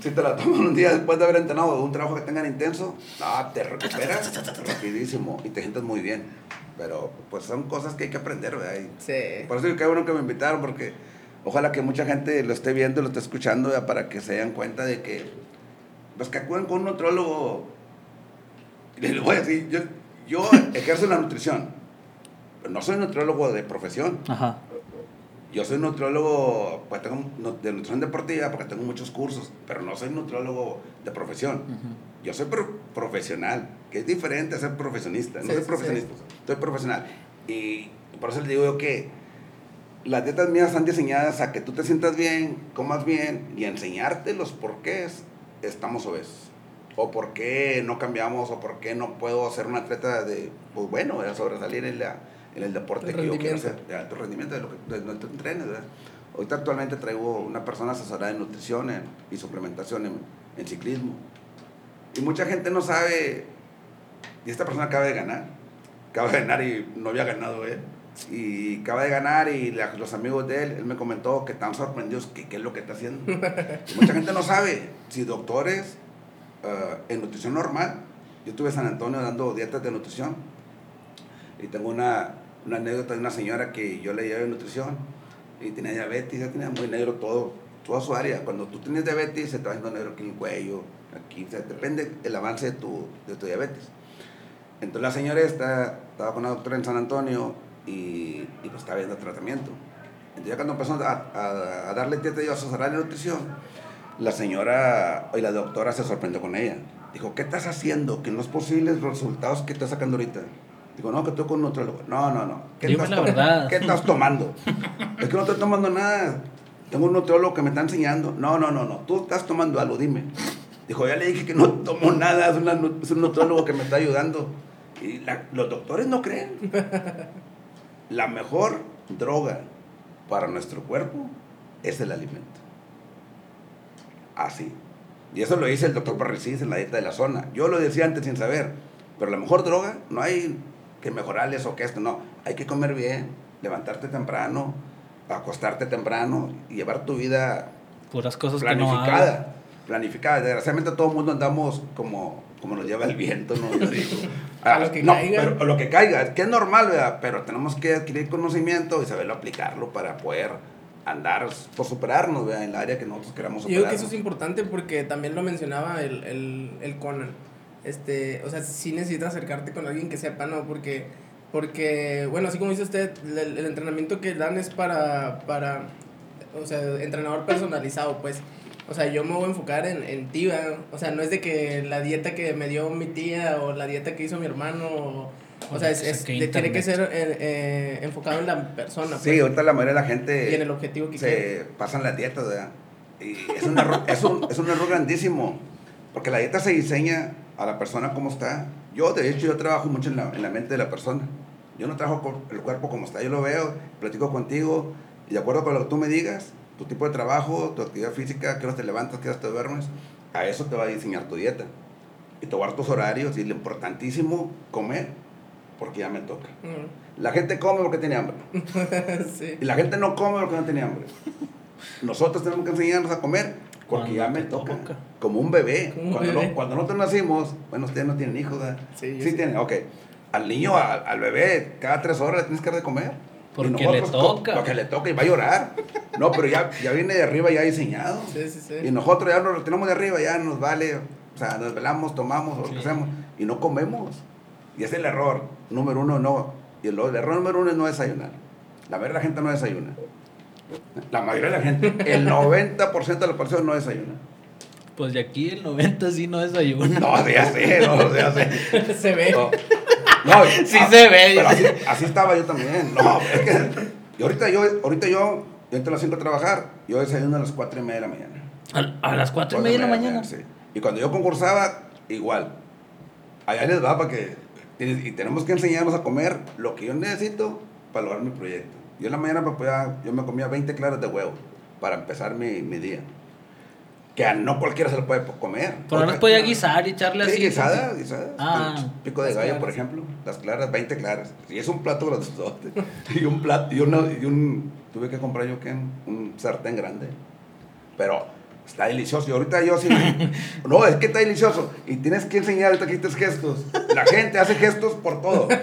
[0.00, 2.94] Si te la tomas un día después de haber entrenado un trabajo que tengan intenso,
[3.18, 4.32] no, te recuperas
[4.66, 6.24] rapidísimo y te sientes muy bien.
[6.78, 8.74] Pero pues son cosas que hay que aprender, ¿verdad?
[8.76, 9.44] Y Sí.
[9.48, 10.92] por eso que bueno que me invitaron, porque
[11.44, 13.86] ojalá que mucha gente lo esté viendo, lo esté escuchando, ¿verdad?
[13.86, 15.28] para que se den cuenta de que,
[16.16, 17.66] pues que acuden con un nutrólogo.
[18.98, 19.80] Y les voy a decir, yo,
[20.28, 21.70] yo ejerzo la nutrición,
[22.60, 24.18] pero no soy nutrólogo de profesión.
[24.28, 24.58] Ajá.
[25.56, 27.16] Yo soy nutriólogo pues tengo
[27.62, 31.62] de nutrición deportiva porque tengo muchos cursos, pero no soy nutriólogo de profesión.
[32.22, 35.40] Yo soy pro- profesional, que es diferente a ser profesionista.
[35.40, 36.12] No soy sí, profesionista,
[36.46, 37.06] soy profesional.
[37.48, 37.88] Y
[38.20, 39.08] por eso les digo yo que
[40.04, 43.68] las dietas mías están diseñadas a que tú te sientas bien, comas bien y a
[43.68, 45.22] enseñarte los porqués
[45.62, 46.50] estamos obesos.
[46.96, 50.90] O por qué no cambiamos, o por qué no puedo ser un atleta de, pues
[50.90, 52.16] bueno, de sobresalir en, la,
[52.56, 55.10] en el deporte El que yo quiero hacer, de alto rendimiento, de lo que de,
[55.26, 55.66] entrenes.
[55.66, 55.82] ¿verdad?
[56.34, 60.12] Ahorita actualmente traigo una persona asesorada en nutrición en- y suplementación en,
[60.56, 61.14] en ciclismo.
[62.14, 63.44] Y mucha gente no sabe,
[64.44, 65.44] y esta persona acaba de ganar,
[66.10, 67.78] acaba de ganar y no había ganado él.
[68.30, 71.74] y acaba de ganar y la- los amigos de él, él me comentó que están
[71.74, 73.30] sorprendidos que qué es lo que está haciendo.
[73.30, 75.98] Y mucha gente no sabe si doctores
[76.64, 77.96] eh, en nutrición normal,
[78.46, 80.34] yo estuve en San Antonio dando dietas de nutrición
[81.62, 82.34] y tengo una,
[82.66, 84.98] una anécdota de una señora que yo le llevé nutrición
[85.60, 87.52] y tenía diabetes, ya tenía muy negro todo,
[87.84, 88.44] toda su área.
[88.44, 90.82] Cuando tú tienes diabetes se te va haciendo negro aquí en el cuello,
[91.14, 93.88] aquí, o sea, depende el avance de tu, de tu diabetes.
[94.80, 97.54] Entonces la señora esta, estaba con una doctora en San Antonio
[97.86, 99.70] y, y pues estaba viendo tratamiento.
[100.30, 103.38] Entonces ya cuando empezó a, a, a darle dieta y a asesorarle nutrición,
[104.18, 106.76] la señora y la doctora se sorprendió con ella.
[107.12, 108.22] Dijo, ¿qué estás haciendo?
[108.22, 110.40] Que no es posible los resultados que estás sacando ahorita.
[110.96, 112.00] Digo, no, que estoy con un nutriólogo.
[112.08, 112.62] No, no, no.
[112.80, 113.68] ¿Qué, Dime estás, la verdad.
[113.68, 114.54] ¿Qué estás tomando?
[115.20, 116.42] es que no estoy tomando nada.
[116.90, 118.32] Tengo un nutriólogo que me está enseñando.
[118.36, 118.98] No, no, no, no.
[119.06, 120.24] Tú estás tomando algo, dime.
[120.88, 122.48] Dijo, ya le dije que no tomo nada.
[122.48, 124.48] Es, una es un nutriólogo que me está ayudando.
[125.02, 126.52] Y la- los doctores no creen.
[128.08, 128.80] La mejor
[129.10, 129.60] droga
[130.28, 131.28] para nuestro cuerpo
[131.82, 132.60] es el alimento.
[134.34, 134.72] Así.
[135.34, 137.46] Y eso lo dice el doctor Parricis en la dieta de la zona.
[137.52, 138.72] Yo lo decía antes sin saber.
[139.18, 140.56] Pero la mejor droga no hay
[141.06, 142.18] que mejorarles o que esto, no.
[142.44, 143.28] Hay que comer bien,
[143.62, 144.74] levantarte temprano,
[145.28, 147.68] acostarte temprano y llevar tu vida
[148.10, 149.54] Puras cosas que no planificada.
[149.86, 150.40] Planificada.
[150.40, 153.70] Desgraciadamente todo el mundo andamos como, como nos lleva el viento, ¿no?
[153.78, 154.16] Yo digo.
[154.64, 155.42] A lo que no, caiga.
[155.42, 157.18] pero a lo que caiga, que es normal, ¿verdad?
[157.22, 160.50] Pero tenemos que adquirir conocimiento y saberlo aplicarlo para poder
[161.04, 162.64] andar por superarnos, ¿verdad?
[162.64, 163.82] En el área que nosotros queramos Yo superar.
[163.82, 167.30] creo que eso es importante porque también lo mencionaba el, el, el Conan.
[167.86, 170.66] Este, o sea, sí necesitas acercarte con alguien que sepa, ¿no?
[170.66, 171.04] Porque,
[171.52, 175.86] porque bueno, así como dice usted, el, el entrenamiento que dan es para, para,
[176.60, 178.40] o sea, entrenador personalizado, pues.
[178.88, 180.76] O sea, yo me voy a enfocar en, en ti, ¿verdad?
[180.92, 183.86] O sea, no es de que la dieta que me dio mi tía o la
[183.88, 185.32] dieta que hizo mi hermano, o,
[185.72, 189.16] o sea, es, es- de- tiene que ser eh, eh, enfocado en la persona.
[189.18, 191.58] Sí, pues, ahorita la mayoría de la gente y en el objetivo que quiere.
[191.58, 192.68] se pasan las dietas, ¿verdad?
[193.20, 195.58] Y es un, error, es, un, es un error grandísimo,
[196.14, 198.68] porque la dieta se diseña a la persona como está.
[198.94, 201.22] Yo, de hecho, yo trabajo mucho en la, en la mente de la persona.
[201.78, 204.92] Yo no trabajo con el cuerpo como está, yo lo veo, platico contigo,
[205.28, 208.12] y de acuerdo con lo que tú me digas, tu tipo de trabajo, tu actividad
[208.12, 209.86] física, qué horas te levantas, qué horas te duermes,
[210.32, 211.64] a eso te va a diseñar tu dieta.
[212.40, 215.08] Y dar tus horarios, y lo importantísimo, comer,
[215.78, 216.48] porque ya me toca.
[216.62, 217.22] Mm.
[217.22, 218.36] La gente come porque tiene hambre.
[219.38, 219.56] sí.
[219.60, 221.06] Y la gente no come porque no tiene hambre.
[222.02, 223.56] Nosotros tenemos que enseñarnos a comer
[223.88, 224.74] porque ya me toca.
[224.76, 224.96] toca.
[225.20, 225.92] Como un bebé.
[225.94, 226.48] Como un cuando, bebé.
[226.48, 228.78] No, cuando nosotros nacimos, bueno, ustedes no tienen hijos, ¿verdad?
[228.96, 229.36] Sí, sí sí.
[229.36, 229.72] tienen, ok.
[230.32, 233.12] Al niño, al, al bebé, cada tres horas le tienes que dar de comer.
[233.54, 234.54] Porque nosotros le to- toca.
[234.54, 235.70] Porque le toca y va a llorar.
[236.18, 238.20] No, pero ya, ya viene de arriba ya diseñado.
[238.32, 238.74] Sí, sí, sí.
[238.86, 240.96] Y nosotros ya nos retiramos de arriba, ya nos vale.
[240.96, 243.08] O sea, nos velamos, tomamos, o lo que hacemos.
[243.38, 244.10] Y no comemos.
[244.76, 245.44] Y es el error.
[245.70, 246.52] Número uno, no.
[246.82, 248.30] Y el, el error número uno es no desayunar.
[248.90, 249.94] La de la gente no desayuna.
[251.10, 254.14] La mayoría de la gente, el 90% de la población no desayuna.
[254.96, 256.98] Pues de aquí el 90 sí no desayuna.
[257.00, 258.94] No, ya sé, no, ya sé.
[258.94, 259.30] Se ve.
[259.32, 259.50] No,
[260.24, 261.32] no, Sí ah, se ve.
[261.34, 262.94] Pero así, así estaba yo también.
[262.94, 263.70] No, es que.
[264.18, 267.40] Y ahorita yo, ahorita yo, yo entro a las 5 a trabajar, yo desayuno a
[267.40, 268.42] las 4 y media de la mañana.
[269.02, 270.24] A, a las 4 y media de la mañana.
[270.24, 270.36] sí.
[270.74, 272.52] Y cuando yo concursaba, igual.
[273.46, 274.36] Allá les va para que.
[274.78, 278.75] Y tenemos que enseñarnos a comer lo que yo necesito para lograr mi proyecto.
[278.98, 279.70] Yo en la mañana pues,
[280.04, 281.32] yo me comía 20 claras de huevo
[281.80, 283.00] para empezar mi, mi día.
[284.14, 285.74] Que a no cualquiera se lo puede comer.
[285.90, 287.42] Pero no las podía guisar y echarle Sí, así.
[287.42, 288.30] guisadas, guisadas.
[288.38, 289.60] Ah, pico de gallo, claras.
[289.60, 290.02] por ejemplo.
[290.24, 291.30] Las claras, 20 claras.
[291.50, 292.72] Y es un plato grandote.
[293.14, 294.72] y un plato, y, una- y un...
[294.94, 295.72] Tuve que comprar yo, ¿qué?
[296.06, 297.10] Un sartén grande.
[297.98, 298.26] Pero
[298.66, 299.28] está delicioso.
[299.28, 299.88] Y ahorita yo sí...
[300.66, 301.70] no, es que está delicioso.
[301.86, 303.66] Y tienes que enseñar ahorita que estos gestos.
[303.94, 305.48] La gente hace gestos por todo.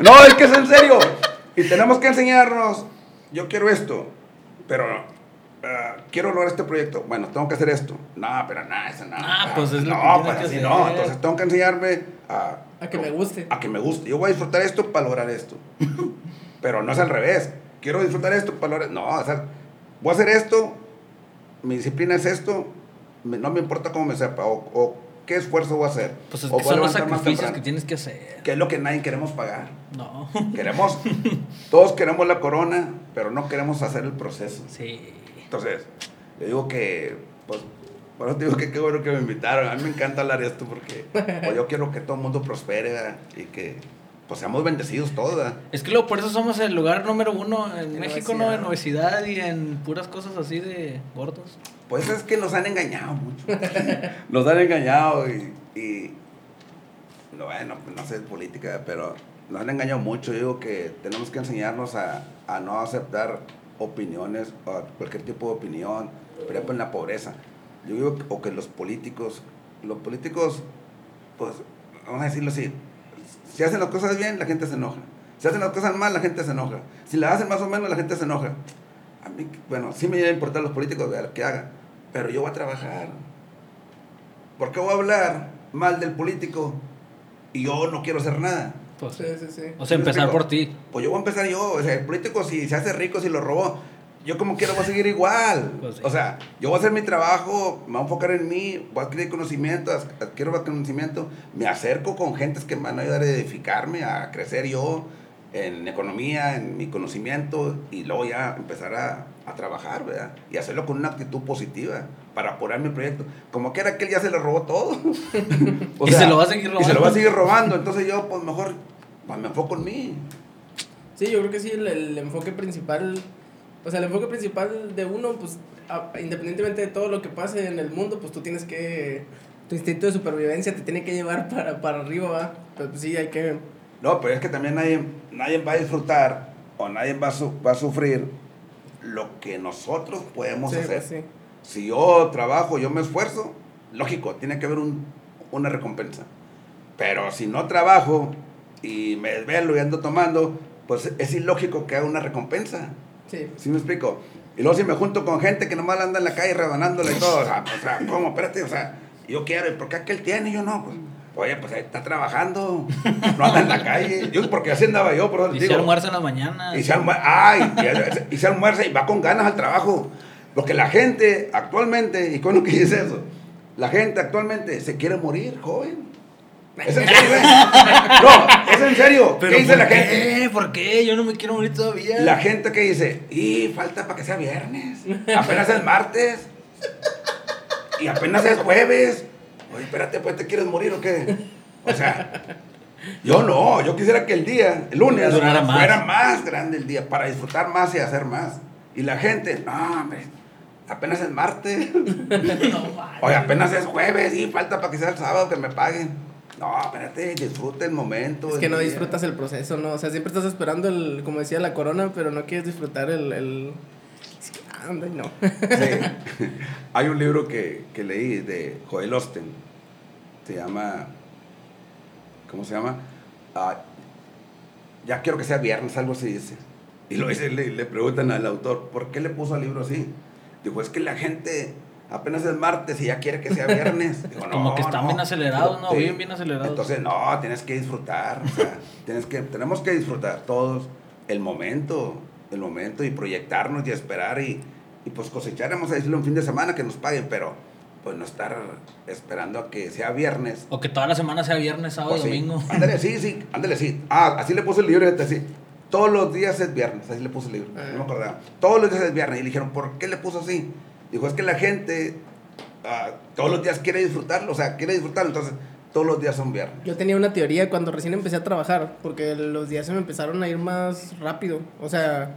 [0.00, 0.98] no, es que es en serio.
[1.54, 2.86] Y tenemos que enseñarnos.
[3.32, 4.08] Yo quiero esto.
[4.68, 4.84] Pero
[5.64, 7.04] ah, quiero lograr este proyecto.
[7.08, 7.96] Bueno, tengo que hacer esto.
[8.14, 9.16] No, pero nada, eso no.
[9.18, 10.88] Ah, pues es lo no, pues así no.
[10.88, 13.46] Entonces tengo que enseñarme a, A que me guste.
[13.48, 14.10] a que me guste.
[14.10, 15.56] Yo voy a disfrutar esto para lograr esto.
[16.60, 17.50] pero no es al revés.
[17.80, 18.90] Quiero disfrutar esto para lograr.
[18.90, 19.44] No, o sea,
[20.02, 20.74] voy a hacer esto.
[21.62, 22.66] Mi disciplina es esto.
[23.24, 24.44] no me importa cómo me sepa.
[24.44, 26.12] O, o qué esfuerzo voy a hacer.
[26.30, 28.40] Pues es o que son los sacrificios que tienes que hacer.
[28.42, 29.68] Que es lo que nadie queremos pagar.
[29.96, 30.30] No.
[30.54, 30.98] Queremos,
[31.70, 34.64] todos queremos la corona, pero no queremos hacer el proceso.
[34.68, 35.00] Sí.
[35.42, 35.86] Entonces,
[36.40, 37.60] yo digo que, pues,
[38.18, 39.68] por eso te digo que qué bueno que me invitaron.
[39.68, 42.42] A mí me encanta hablar de esto porque pues, yo quiero que todo el mundo
[42.42, 43.16] prospere ¿verdad?
[43.36, 43.76] y que,
[44.28, 45.36] pues, seamos bendecidos todos.
[45.36, 45.54] ¿verdad?
[45.72, 48.52] Es que luego por eso somos el lugar número uno en En México, ¿no?
[48.52, 51.58] En obesidad y en puras cosas así de gordos.
[51.88, 53.44] Pues es que nos han engañado mucho.
[54.28, 56.14] Nos han engañado y, y
[57.36, 59.14] no, bueno, pues, no sé política, pero
[59.50, 60.32] nos han engañado mucho.
[60.32, 63.40] Yo digo que tenemos que enseñarnos a, a no aceptar
[63.78, 66.10] opiniones o cualquier tipo de opinión,
[66.42, 67.34] por ejemplo en la pobreza.
[67.86, 69.42] Yo digo, que- o que los políticos,
[69.84, 70.62] los políticos,
[71.38, 71.52] pues,
[72.06, 72.72] vamos a decirlo así,
[73.54, 74.98] si hacen las cosas bien, la gente se enoja.
[75.38, 76.78] Si hacen las cosas mal, la gente se enoja.
[77.06, 78.52] Si las hacen más o menos, la gente se enoja.
[79.24, 81.70] A mí, bueno, sí me debe importar los políticos, lo que hagan,
[82.16, 83.08] pero yo voy a trabajar.
[84.58, 86.74] ¿Por qué voy a hablar mal del político
[87.52, 88.74] y yo no quiero hacer nada?
[88.98, 89.62] Pues, Sí, sí, sí.
[89.78, 90.74] o sea, ¿Sí me empezar por ti.
[90.90, 91.72] Pues yo voy a empezar yo.
[91.72, 93.78] O sea, el político, si se hace rico, si lo robó,
[94.24, 95.72] yo como quiero voy a seguir igual.
[95.80, 96.00] Pues sí.
[96.04, 99.04] O sea, yo voy a hacer mi trabajo, me voy a enfocar en mí, voy
[99.04, 103.20] a adquirir conocimiento, ad- adquiero conocimiento, me acerco con gentes que me van a ayudar
[103.22, 105.04] a edificarme, a crecer yo
[105.52, 110.32] en economía, en mi conocimiento, y luego ya empezar a, a trabajar, ¿verdad?
[110.50, 113.24] Y hacerlo con una actitud positiva para apurar mi proyecto.
[113.52, 114.98] Como que era que él ya se le robó todo.
[115.98, 117.14] O Y se lo va a seguir Y se lo va a robando.
[117.14, 117.76] seguir robando.
[117.76, 118.72] Entonces yo, pues mejor,
[119.26, 120.14] pues, me enfoco en mí.
[121.14, 123.14] Sí, yo creo que sí, el, el enfoque principal,
[123.84, 127.66] o sea, el enfoque principal de uno, pues, a- independientemente de todo lo que pase
[127.68, 129.24] en el mundo, pues tú tienes que,
[129.68, 132.52] tu instinto de supervivencia te tiene que llevar para, para arriba, ¿va?
[132.76, 133.56] Pero pues sí, hay que,
[134.02, 135.00] No, pero es que también nadie,
[135.32, 138.26] nadie va a disfrutar o nadie va a, su- va a sufrir
[139.06, 140.96] lo que nosotros podemos sí, hacer.
[140.98, 141.24] pues, sí.
[141.62, 143.52] Si yo trabajo, yo me esfuerzo,
[143.92, 145.04] lógico, tiene que haber un-
[145.50, 146.22] una recompensa.
[146.96, 148.30] Pero si no trabajo
[148.82, 152.90] y me desvelo y ando tomando, pues es ilógico que haga una recompensa.
[153.30, 154.20] Sí, ¿Sí me explico?
[154.56, 157.18] Y luego si me junto con gente que nomás anda en la calle rebanándola y
[157.18, 158.28] todo, o sea, o sea, ¿cómo?
[158.28, 160.84] Espérate, o sea, yo quiero, ¿y por qué aquel tiene y yo no?
[160.84, 160.96] Pues,
[161.36, 162.88] oye, pues ahí está trabajando,
[163.38, 164.30] no anda en la calle.
[164.32, 166.76] Yo, porque así andaba yo, por eso Y se almuerza en la mañana.
[166.76, 167.72] Y se almuerza, ay,
[168.30, 170.10] y, y se almuerza y va con ganas al trabajo.
[170.54, 173.22] Lo que la gente actualmente, y con lo que dice eso,
[173.76, 176.06] la gente actualmente se quiere morir, joven.
[176.78, 177.42] ¿Es en serio, eh?
[178.22, 179.36] No, es en serio.
[179.40, 179.94] ¿Pero ¿Qué dice la qué?
[179.94, 180.50] gente?
[180.50, 181.06] ¿Por qué?
[181.06, 182.20] Yo no me quiero morir todavía.
[182.20, 184.98] La gente que dice, y falta para que sea viernes.
[185.36, 186.40] Apenas es martes.
[188.00, 189.24] Y apenas es jueves.
[189.74, 191.36] Oye, espérate, pues te quieres morir o qué?
[191.84, 192.42] O sea,
[193.22, 195.78] yo no, yo quisiera que el día, el lunes, más.
[195.78, 198.60] fuera más grande el día para disfrutar más y hacer más.
[198.94, 200.24] Y la gente, no, hombre,
[200.88, 201.88] apenas es martes.
[203.20, 206.10] Oye, apenas es jueves y falta para que sea el sábado que me paguen.
[206.58, 208.48] No, espérate, disfruta el momento.
[208.48, 208.88] es que no día.
[208.88, 209.92] disfrutas el proceso, ¿no?
[209.92, 213.32] O sea, siempre estás esperando el, como decía, la corona, pero no quieres disfrutar el,
[213.32, 213.72] el...
[214.92, 215.24] y no.
[215.42, 216.48] Sí.
[216.92, 219.44] Hay un libro que, que leí de Joel Osten.
[220.46, 221.08] Se llama.
[222.50, 222.96] ¿Cómo se llama?
[223.54, 223.82] Ah,
[225.06, 226.56] ya quiero que sea viernes, algo así dice.
[227.08, 230.06] Y lo dice, le, le preguntan al autor, ¿por qué le puso al libro así?
[230.64, 231.74] Dijo, es que la gente
[232.10, 234.28] apenas es martes y ya quiere que sea viernes.
[234.28, 235.90] Digo, Como que están bien acelerados, ¿no?
[235.90, 235.98] Sí.
[235.98, 236.68] Bien, bien acelerados.
[236.68, 238.42] Entonces, no, tienes que disfrutar.
[238.44, 240.88] O sea, tienes que, tenemos que disfrutar todos
[241.28, 242.20] el momento,
[242.50, 244.60] el momento y proyectarnos y esperar y,
[245.06, 247.54] y pues cosechar, vamos a decirlo, un fin de semana que nos paguen, pero
[248.04, 248.56] pues no estar
[249.06, 250.66] esperando a que sea viernes.
[250.68, 252.40] O que toda la semana sea viernes, sábado Pues y sí.
[252.40, 252.62] domingo.
[252.68, 254.00] Ándale, sí, sí, ándale, sí.
[254.10, 255.42] Ah, así le puse el libro, así.
[255.90, 257.84] Todos los días es viernes, así le puse el libro, Ah.
[257.92, 258.38] no me acordaba.
[258.60, 259.38] Todos los días es viernes.
[259.38, 260.70] Y le dijeron, ¿por qué le puso así?
[261.12, 262.16] Dijo, es que la gente
[262.84, 265.54] ah, todos los días quiere disfrutarlo, o sea, quiere disfrutarlo, entonces
[265.92, 266.76] todos los días son viernes.
[266.84, 270.42] Yo tenía una teoría cuando recién empecé a trabajar, porque los días se me empezaron
[270.42, 271.60] a ir más rápido.
[271.80, 272.34] O sea,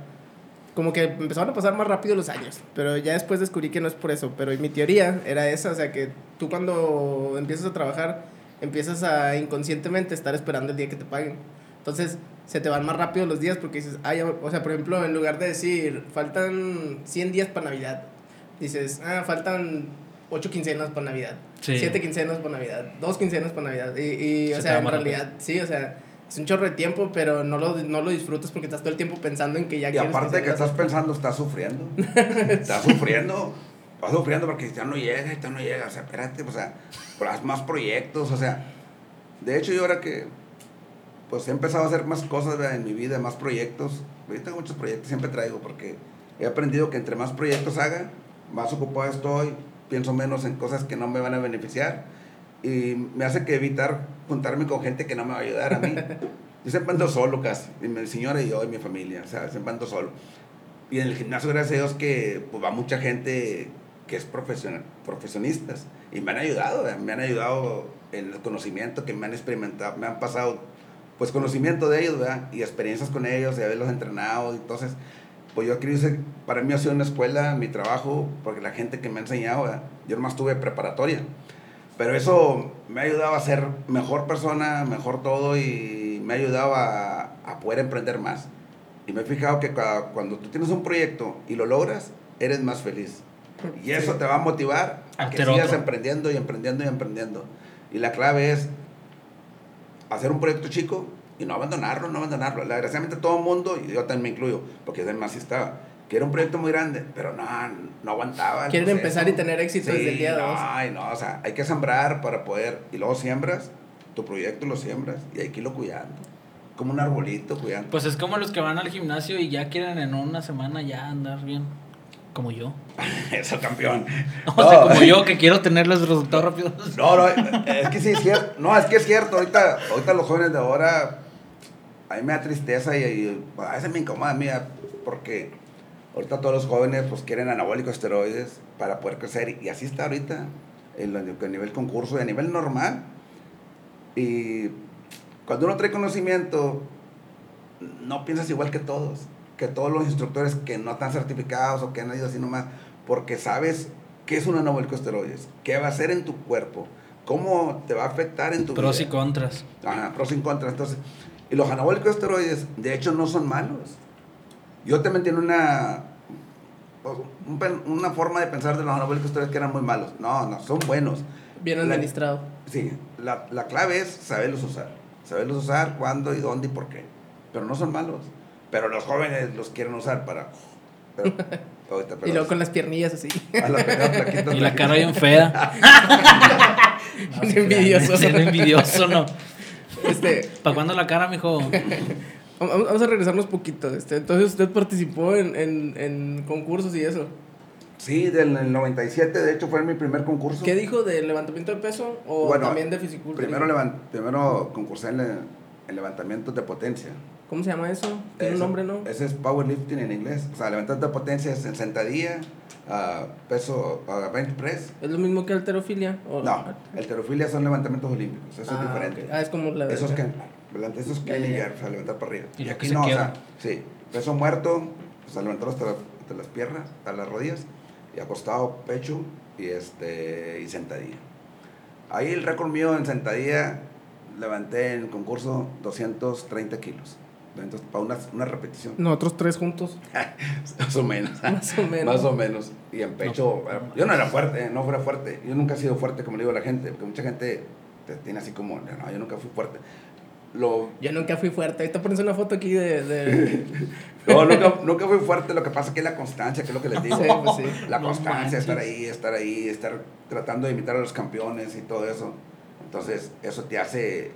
[0.80, 2.62] como que empezaron a pasar más rápido los años.
[2.74, 4.32] Pero ya después descubrí que no es por eso.
[4.38, 8.24] Pero mi teoría era esa, o sea, que tú cuando empiezas a trabajar,
[8.62, 11.36] empiezas a inconscientemente estar esperando el día que te paguen.
[11.80, 14.72] Entonces, se te van más rápido los días porque dices, ah, ya- o sea, por
[14.72, 18.04] ejemplo, en lugar de decir, faltan 100 días para Navidad,
[18.62, 19.88] dices, ah, faltan
[20.30, 21.78] 8 quincenas para Navidad, Sí.
[21.78, 23.98] 7 quincenas para Navidad, 2 quincenas para Navidad.
[23.98, 25.12] Y, y, Se o sea, en más rápido.
[25.12, 25.98] realidad, sí, o sea,
[26.30, 28.98] es un chorro de tiempo, pero no lo, no lo disfrutas porque estás todo el
[28.98, 31.90] tiempo pensando en que ya Y quieres aparte de que estás pensando, estás sufriendo.
[32.50, 33.56] estás sufriendo.
[33.96, 35.88] Estás sufriendo porque ya no llega, ya no llega.
[35.88, 36.76] O sea, espérate, o sea,
[37.28, 38.32] haz más proyectos.
[38.32, 38.64] O sea,
[39.42, 40.28] de hecho, yo ahora que
[41.32, 42.76] pues he empezado a hacer más cosas ¿verdad?
[42.76, 44.04] en mi vida, más proyectos.
[44.28, 45.96] Yo tengo muchos proyectos, siempre traigo porque
[46.40, 48.12] he aprendido que entre más proyectos haga,
[48.54, 49.54] más ocupado estoy,
[49.90, 52.06] pienso menos en cosas que no me van a beneficiar
[52.62, 55.80] y me hace que evitar juntarme con gente que no me va a ayudar a
[55.80, 55.94] mí.
[56.64, 59.50] Yo siempre ando solo casi, y mi señora y yo y mi familia, o sea,
[59.50, 60.12] siempre ando solo.
[60.92, 63.70] Y en el gimnasio, gracias a Dios, que pues, va mucha gente
[64.08, 67.00] que es profesional, profesionistas y me han ayudado, ¿verdad?
[67.00, 70.60] me han ayudado en el conocimiento que me han experimentado, me han pasado
[71.18, 72.52] pues conocimiento de ellos, ¿verdad?
[72.52, 74.94] Y experiencias con ellos, de haberlos entrenado, entonces,
[75.54, 79.00] pues yo creo que para mí ha sido una escuela, mi trabajo, porque la gente
[79.00, 79.84] que me ha enseñado, ¿verdad?
[80.08, 81.22] yo nomás tuve preparatoria,
[82.00, 86.74] pero eso me ha ayudado a ser mejor persona, mejor todo y me ha ayudado
[86.74, 88.48] a, a poder emprender más.
[89.06, 92.62] Y me he fijado que cua- cuando tú tienes un proyecto y lo logras, eres
[92.64, 93.22] más feliz.
[93.84, 95.80] Y eso te va a motivar a que sigas otro.
[95.80, 97.44] emprendiendo y emprendiendo y emprendiendo.
[97.92, 98.70] Y la clave es
[100.10, 101.06] hacer un proyecto chico
[101.38, 102.64] y no abandonarlo, no abandonarlo.
[102.64, 105.80] La- Desgraciadamente todo el mundo, y yo también me incluyo, porque es más estaba,
[106.10, 107.44] que era un proyecto muy grande, pero no,
[108.04, 108.66] no aguantaba.
[108.66, 109.08] el Quieren proceso.
[109.08, 110.60] empezar y tener éxito desde el día no, dos.
[110.60, 113.72] Ay, no, o sea, hay que sembrar para poder, y luego siembras,
[114.16, 116.16] tu proyecto lo siembras, y hay que irlo cuidando.
[116.76, 117.90] Como un arbolito cuidando.
[117.92, 121.10] Pues es como los que van al gimnasio y ya quieren en una semana ya
[121.10, 121.66] andar bien.
[122.34, 122.74] Como yo.
[123.32, 124.06] Eso, campeón.
[124.56, 126.74] O sea, como yo que quiero tener los resultados rápidos.
[126.98, 128.56] No, no, es que sí es cierto.
[128.60, 129.38] No, es que es cierto.
[129.38, 131.20] Ahorita, ahorita los jóvenes de ahora,
[132.10, 134.68] a mí me da tristeza y, y a veces me incomoda a mí, ah,
[135.04, 135.52] porque
[136.20, 140.46] ahorita todos los jóvenes pues quieren anabólicos esteroides para poder crecer y así está ahorita
[140.98, 143.04] en lo- a nivel concurso y a nivel normal.
[144.16, 144.70] Y
[145.46, 146.82] cuando uno trae conocimiento,
[148.06, 149.22] no piensas igual que todos,
[149.58, 152.66] que todos los instructores que no están certificados o que han ido así nomás,
[153.08, 153.90] porque sabes
[154.26, 156.88] qué es un anabólico esteroides, qué va a hacer en tu cuerpo,
[157.26, 159.64] cómo te va a afectar en tu Pros y contras.
[159.86, 160.74] Ajá, pros y contras.
[160.74, 160.98] Entonces,
[161.50, 163.96] y los anabólicos esteroides, de hecho, no son malos.
[164.86, 166.04] Yo también tengo una,
[167.04, 170.12] pues, un una forma de pensar de los anabólicos esteroides que eran muy malos.
[170.20, 171.20] No, no, son buenos.
[171.62, 172.42] Bien La- administrado.
[172.72, 174.90] Sí, la, la clave es saberlos usar.
[175.26, 177.04] Saberlos usar, cuándo y dónde y por qué.
[177.54, 178.22] Pero no son malos.
[178.72, 180.50] Pero los jóvenes los quieren usar para...
[181.16, 181.34] Pero,
[181.92, 183.28] ahorita, pero- Y luego con las piernillas así.
[183.62, 185.72] a la plaquita, Y la cara bien fea.
[187.42, 188.18] envidioso.
[188.18, 189.26] Ser envidioso, ¿no?
[190.08, 191.60] Este, ¿Para cuándo la cara, mijo?
[192.60, 193.94] vamos a regresarnos poquito.
[193.94, 197.28] Este, entonces usted participó en, en, en concursos y eso.
[197.98, 200.64] Sí, del el 97, de hecho, fue mi primer concurso.
[200.64, 203.58] ¿Qué dijo de levantamiento de peso o Bueno, también de fisiculturismo?
[203.58, 207.10] Primero, levan- primero concursé en, en levantamientos de potencia.
[207.50, 208.08] ¿Cómo se llama eso?
[208.38, 209.00] Tiene un Eso- nombre, ¿no?
[209.06, 210.48] Ese es powerlifting en inglés.
[210.54, 212.40] O sea, levantamiento de potencia es en sentadilla,
[212.88, 214.94] ah, peso, ah, bench press.
[215.02, 216.20] ¿Es lo mismo que alterofilia?
[216.32, 216.64] ¿O- No,
[216.96, 218.60] alterofilia son levantamientos olímpicos.
[218.60, 219.24] Eso Ah, es diferente.
[219.24, 219.30] ok.
[219.34, 219.94] Ah, es como la de...
[219.96, 220.24] Esos que,
[220.74, 221.46] delante esos Ya, que ya, ya.
[221.48, 222.48] linear, o sea, levantar para arriba.
[222.58, 224.84] Y Y, aquí que se no, o sea, sí, peso muerto,
[225.28, 227.66] o sea, levantar hasta, la- hasta las piernas, hasta las rodillas,
[228.16, 229.22] y acostado, pecho,
[229.58, 231.18] y este, y sentadilla.
[232.10, 233.82] Ahí el récord mío en sentadilla,
[234.40, 237.18] levanté en concurso 230 kilos.
[237.62, 238.94] Entonces, para una, una repetición.
[238.98, 239.98] Nosotros tres juntos.
[240.80, 241.32] Más o menos.
[241.44, 242.16] Más o menos.
[242.16, 242.72] Más o menos.
[242.94, 243.64] Y en pecho,
[243.96, 245.42] yo no era fuerte, no fuera fuerte.
[245.46, 247.64] Yo nunca he sido fuerte, como le digo a la gente, porque mucha gente
[248.08, 249.78] te tiene así como, no, yo nunca fui fuerte.
[250.54, 251.84] Lo, Yo nunca fui fuerte.
[251.84, 253.04] Ahorita pones una foto aquí de...
[253.04, 253.66] de...
[254.28, 256.74] no, nunca, nunca fui fuerte, lo que pasa es que es la constancia, que es
[256.74, 257.18] lo que les digo.
[257.18, 257.64] Sí, pues sí.
[257.88, 258.60] La No constancia, manches.
[258.60, 262.34] estar ahí, estar ahí, estar tratando de imitar a los campeones y todo eso.
[262.84, 264.32] Entonces, eso te hace,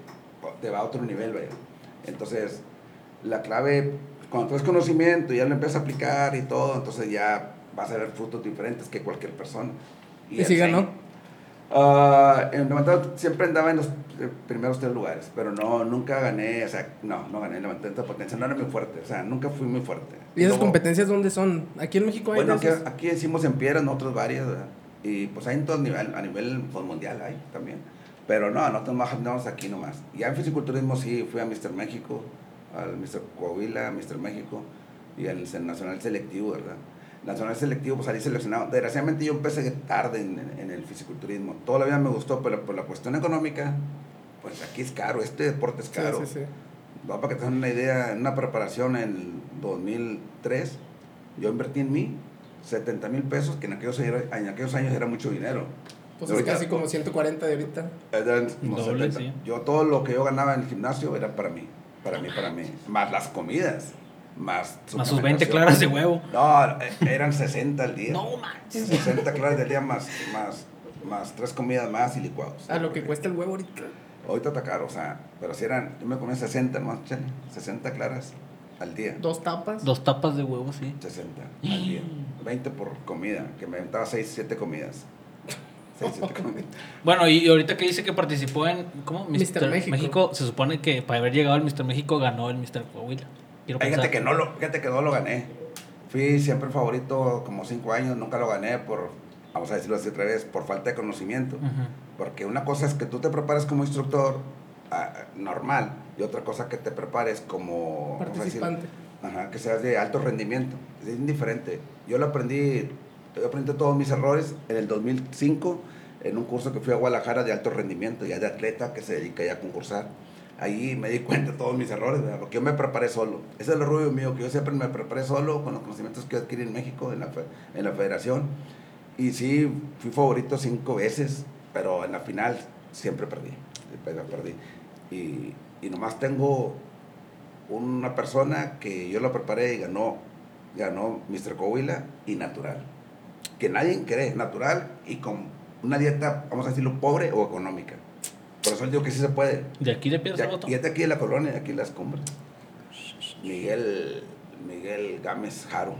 [0.62, 1.47] te va a otro nivel, vaya.
[2.06, 2.62] Entonces,
[3.23, 3.93] la clave,
[4.30, 7.89] cuando tú tienes conocimiento y ya lo empiezas a aplicar y todo, entonces ya vas
[7.89, 9.71] a ver frutos diferentes que cualquier persona.
[10.30, 10.89] ¿Y si ganó?
[11.76, 16.64] Ah, en levantado siempre andaba en los eh, primeros tres lugares, pero no, nunca gané,
[16.64, 19.24] o sea, no, no gané en levantamiento de potencia, no era muy fuerte, o sea,
[19.24, 20.16] nunca fui muy fuerte.
[20.36, 21.66] ¿Y esas Luego- competencias dónde son?
[21.80, 24.68] ¿Aquí en México hay bueno, aquí, aquí decimos en piedras, nosotros varias, ¿verdad?
[25.04, 27.80] Y pues hay en todo nivel, a nivel pues, mundial hay también.
[28.28, 28.62] Pero no,
[28.94, 30.02] más andamos aquí nomás.
[30.16, 31.74] Ya en fisiculturismo sí, fui a Mr.
[31.74, 32.24] México,
[32.76, 33.22] al Mr.
[33.38, 34.18] Coahuila, Mr.
[34.18, 34.62] México
[35.18, 36.76] y al Nacional Selectivo, ¿verdad?
[37.26, 38.70] Nacional Selectivo, pues salí seleccionado.
[38.70, 41.56] Desgraciadamente yo empecé tarde en, en- en el fisiculturismo.
[41.66, 43.76] Toda la vida me gustó, pero por la cuestión económica,
[44.42, 46.20] pues aquí es caro, este deporte es Sí, caro.
[46.26, 46.40] sí, sí.
[47.10, 49.32] Va, para que te den una idea, en una preparación en el
[49.62, 50.78] 2003,
[51.40, 52.16] yo invertí en mí
[52.66, 55.66] 70 mil pesos, que en aquellos, era- en aquellos años era mucho dinero.
[56.20, 57.90] Pues es casi como 140 de ahorita.
[58.12, 59.20] Eran como Doble, 70.
[59.20, 59.34] sí.
[59.46, 61.68] Yo todo lo que yo ganaba en el gimnasio era para mí,
[62.04, 62.64] para mí, para mí.
[62.88, 63.92] Más las comidas,
[64.38, 64.80] más...
[64.96, 65.52] Más sus 20 suplementación.
[65.52, 66.22] claras de huevo.
[66.34, 68.13] No, eran 60 al día.
[68.13, 68.88] No manches.
[68.88, 70.65] 60 claras del día más, más,
[71.08, 72.69] más tres comidas más y licuados.
[72.69, 73.84] A lo que cuesta el huevo ahorita.
[74.28, 77.23] Ahorita está caro, o sea, pero si eran, yo me comía 60 más, chale,
[77.54, 78.34] 60 claras
[78.79, 79.17] al día.
[79.19, 79.84] Dos tapas.
[79.84, 80.96] Dos tapas de huevo, sí.
[81.00, 82.02] 60 al día.
[82.46, 85.06] 20 por comida, que me aventaba 6, 7 comidas.
[86.00, 86.65] 6, 7 comidas.
[87.04, 88.86] Bueno, y ahorita que dice que participó en.
[89.06, 89.25] ¿Cómo?
[89.25, 89.69] Mr.
[89.69, 90.29] México.
[90.34, 91.84] Se supone que para haber llegado al Mr.
[91.84, 92.84] México ganó el Mr.
[92.94, 93.25] Coahuila.
[93.66, 94.12] Quiero Fíjate pensar.
[94.12, 95.46] que, no lo, fíjate que no lo gané.
[96.10, 99.10] Fui siempre favorito como 5 años, nunca lo gané por,
[99.54, 101.56] vamos a decirlo así otra vez, por falta de conocimiento.
[101.56, 101.88] Ujú.
[102.18, 104.38] Porque una cosa es que tú te prepares como instructor
[104.92, 108.88] ah, normal y otra cosa que te prepares como Participante.
[109.24, 110.76] Ajá, que seas de alto rendimiento.
[111.02, 111.80] Es indiferente.
[112.08, 112.90] Yo lo aprendí,
[113.36, 115.82] yo aprendí todos mis errores en el 2005
[116.24, 119.16] en un curso que fui a Guadalajara de alto rendimiento, ya de atleta que se
[119.16, 120.08] dedica ya a concursar.
[120.64, 123.42] Ahí me di cuenta de todos mis errores, porque yo me preparé solo.
[123.60, 126.38] Ese es el orgullo mío, que yo siempre me preparé solo con los conocimientos que
[126.38, 127.30] adquirí en México, en la,
[127.76, 128.44] en la federación.
[129.18, 132.58] Y sí, fui favorito cinco veces, pero en la final
[132.94, 133.52] siempre perdí.
[134.04, 134.56] Siempre perdí.
[135.12, 135.54] Y,
[135.86, 136.74] y nomás tengo
[137.70, 140.18] una persona que yo la preparé y ganó,
[140.78, 141.56] ganó Mr.
[141.58, 142.86] Coahuila y natural.
[143.60, 145.48] Que nadie cree, natural y con
[145.84, 147.96] una dieta, vamos a decirlo, pobre o económica.
[148.64, 149.66] Por eso digo que sí se puede.
[149.80, 152.24] ¿De aquí de Piedras Y de aquí en la colonia, de aquí en las cumbres.
[153.44, 154.24] Miguel,
[154.66, 155.96] Miguel Gámez Jaro.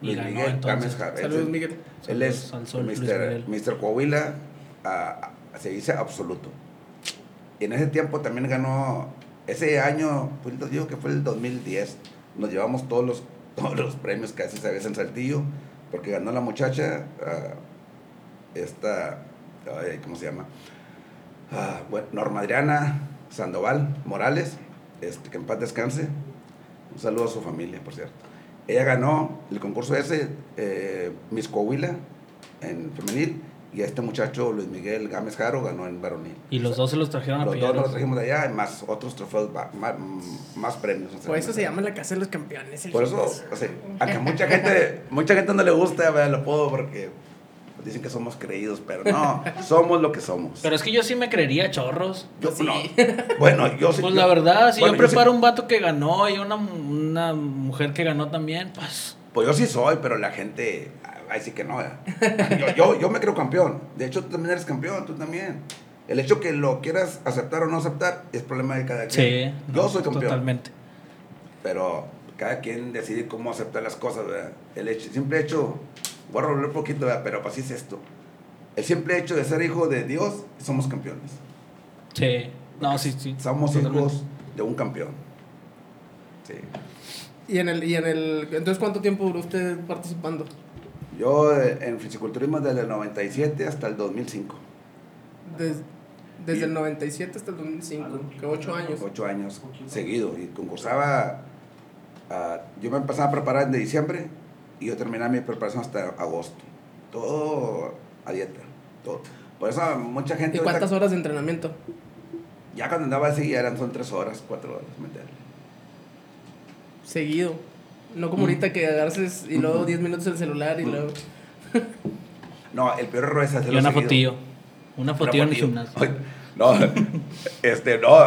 [0.00, 1.16] Miguel Gámez Jaro.
[1.18, 1.76] Saludos, Miguel.
[2.06, 3.78] Él es Mr.
[3.78, 4.34] Coahuila,
[5.58, 6.50] se dice absoluto.
[7.60, 9.08] Y en ese tiempo también ganó,
[9.46, 11.96] ese año, pues, digo que fue el 2010,
[12.36, 13.22] nos llevamos todos los,
[13.56, 15.42] todos los premios que hace vez en Saltillo,
[15.90, 17.04] porque ganó la muchacha,
[18.54, 19.24] esta,
[20.02, 20.46] ¿cómo se llama?
[21.52, 24.56] Ah, bueno, Norma Adriana Sandoval Morales,
[25.00, 26.08] este, que en paz descanse.
[26.92, 28.12] Un saludo a su familia, por cierto.
[28.66, 31.96] Ella ganó el concurso ese, eh, Miss Coahuila,
[32.60, 33.40] en femenil,
[33.72, 36.34] y este muchacho, Luis Miguel Gámez Jaro, ganó en varonil.
[36.50, 39.14] Y los dos se los trajeron a Los dos los trajimos de allá, más otros
[39.14, 39.94] trofeos, más,
[40.56, 41.12] más premios.
[41.26, 42.86] Por eso se llama la Casa de los Campeones.
[42.88, 43.68] Por eso, o sea,
[44.00, 47.10] a mucha gente, mucha gente no le gusta, lo puedo porque
[47.84, 50.60] dicen que somos creídos, pero no, somos lo que somos.
[50.62, 52.26] Pero es que yo sí me creería chorros.
[52.40, 52.66] Yo sí.
[53.38, 54.02] Bueno, yo sí.
[54.02, 58.04] Pues la verdad, si yo preparo un vato que ganó y una, una mujer que
[58.04, 59.16] ganó también, pues.
[59.32, 60.90] Pues yo sí soy, pero la gente.
[61.30, 61.78] Ahí sí que no.
[62.58, 63.80] Yo, yo, yo me creo campeón.
[63.96, 65.60] De hecho, tú también eres campeón, tú también.
[66.08, 69.52] El hecho que lo quieras aceptar o no aceptar es problema de cada quien.
[69.52, 69.72] Sí.
[69.74, 70.24] Yo soy campeón.
[70.24, 70.70] Totalmente.
[71.62, 72.06] Pero
[72.38, 74.52] cada quien decide cómo aceptar las cosas, ¿verdad?
[74.74, 75.78] El hecho, simple hecho
[76.32, 77.98] voy a robar un poquito, pero así es esto.
[78.76, 81.32] El simple hecho de ser hijo de Dios, somos campeones.
[82.14, 82.50] Sí,
[82.80, 83.34] no, sí, sí.
[83.38, 84.24] Somos hijos
[84.56, 85.08] de un campeón.
[86.46, 86.54] Sí.
[87.48, 90.44] ¿Y en el, y en el, entonces cuánto tiempo duró usted participando?
[91.18, 94.54] Yo eh, en fisiculturismo desde el 97 hasta el 2005.
[96.46, 99.00] desde el 97 hasta el 2005, que ocho años.
[99.02, 100.38] Ocho años seguido.
[100.38, 101.42] Y concursaba,
[102.80, 104.28] yo me empezaba a preparar en diciembre
[104.80, 106.64] y yo terminé mi preparación hasta agosto.
[107.12, 108.60] Todo a dieta,
[109.04, 109.22] todo.
[109.58, 110.58] Por eso mucha gente...
[110.58, 111.72] ¿Y cuántas horas de entrenamiento?
[112.76, 115.30] Ya cuando andaba así eran son tres horas, cuatro horas, meterle.
[117.04, 117.54] Seguido.
[118.14, 118.46] No como mm.
[118.46, 120.90] ahorita que agarces y luego 10 minutos el celular y mm.
[120.90, 121.08] luego...
[122.72, 124.34] no, el peor error es hacerlo Y una fotillo.
[124.96, 126.08] Una fotillo en el gimnasio.
[126.56, 126.74] No,
[127.62, 128.18] este, no,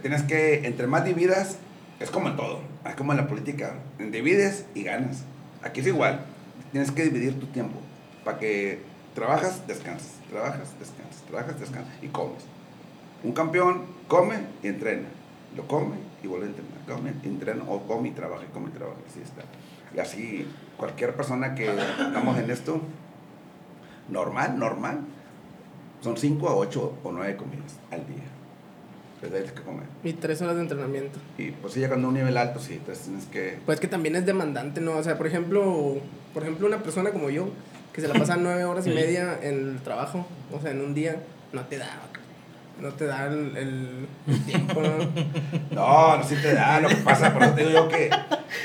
[0.00, 1.58] tienes que, entre más dividas,
[2.00, 5.24] es como en todo, es como en la política, divides y ganas.
[5.62, 6.24] Aquí es igual.
[6.72, 7.78] Tienes que dividir tu tiempo
[8.24, 8.82] para que
[9.14, 12.44] trabajas, descansas, trabajas, descansas, trabajas, descansas y comes.
[13.24, 15.08] Un campeón come y entrena.
[15.56, 16.78] Lo come y vuelve a entrenar.
[16.86, 19.00] Come, entrena o come y trabaja y come y trabaja.
[19.08, 19.42] Así está.
[19.94, 20.46] Y así
[20.76, 22.80] cualquier persona que estamos en esto,
[24.08, 25.00] normal, normal,
[26.02, 28.37] son 5 a 8 o 9 comidas al día
[29.20, 29.84] que comer.
[30.04, 31.18] Y tres horas de entrenamiento.
[31.36, 33.58] Y pues sí, llegando a un nivel alto, sí, entonces tienes que...
[33.66, 34.96] Pues que también es demandante, ¿no?
[34.96, 35.96] O sea, por ejemplo,
[36.32, 37.48] por ejemplo una persona como yo,
[37.92, 40.94] que se la pasa nueve horas y media en el trabajo, o sea, en un
[40.94, 41.16] día,
[41.52, 41.90] no te da,
[42.80, 44.98] no te da el, el tiempo, ¿no?
[45.72, 48.10] no, no sí te da, lo que pasa, por eso te digo yo que...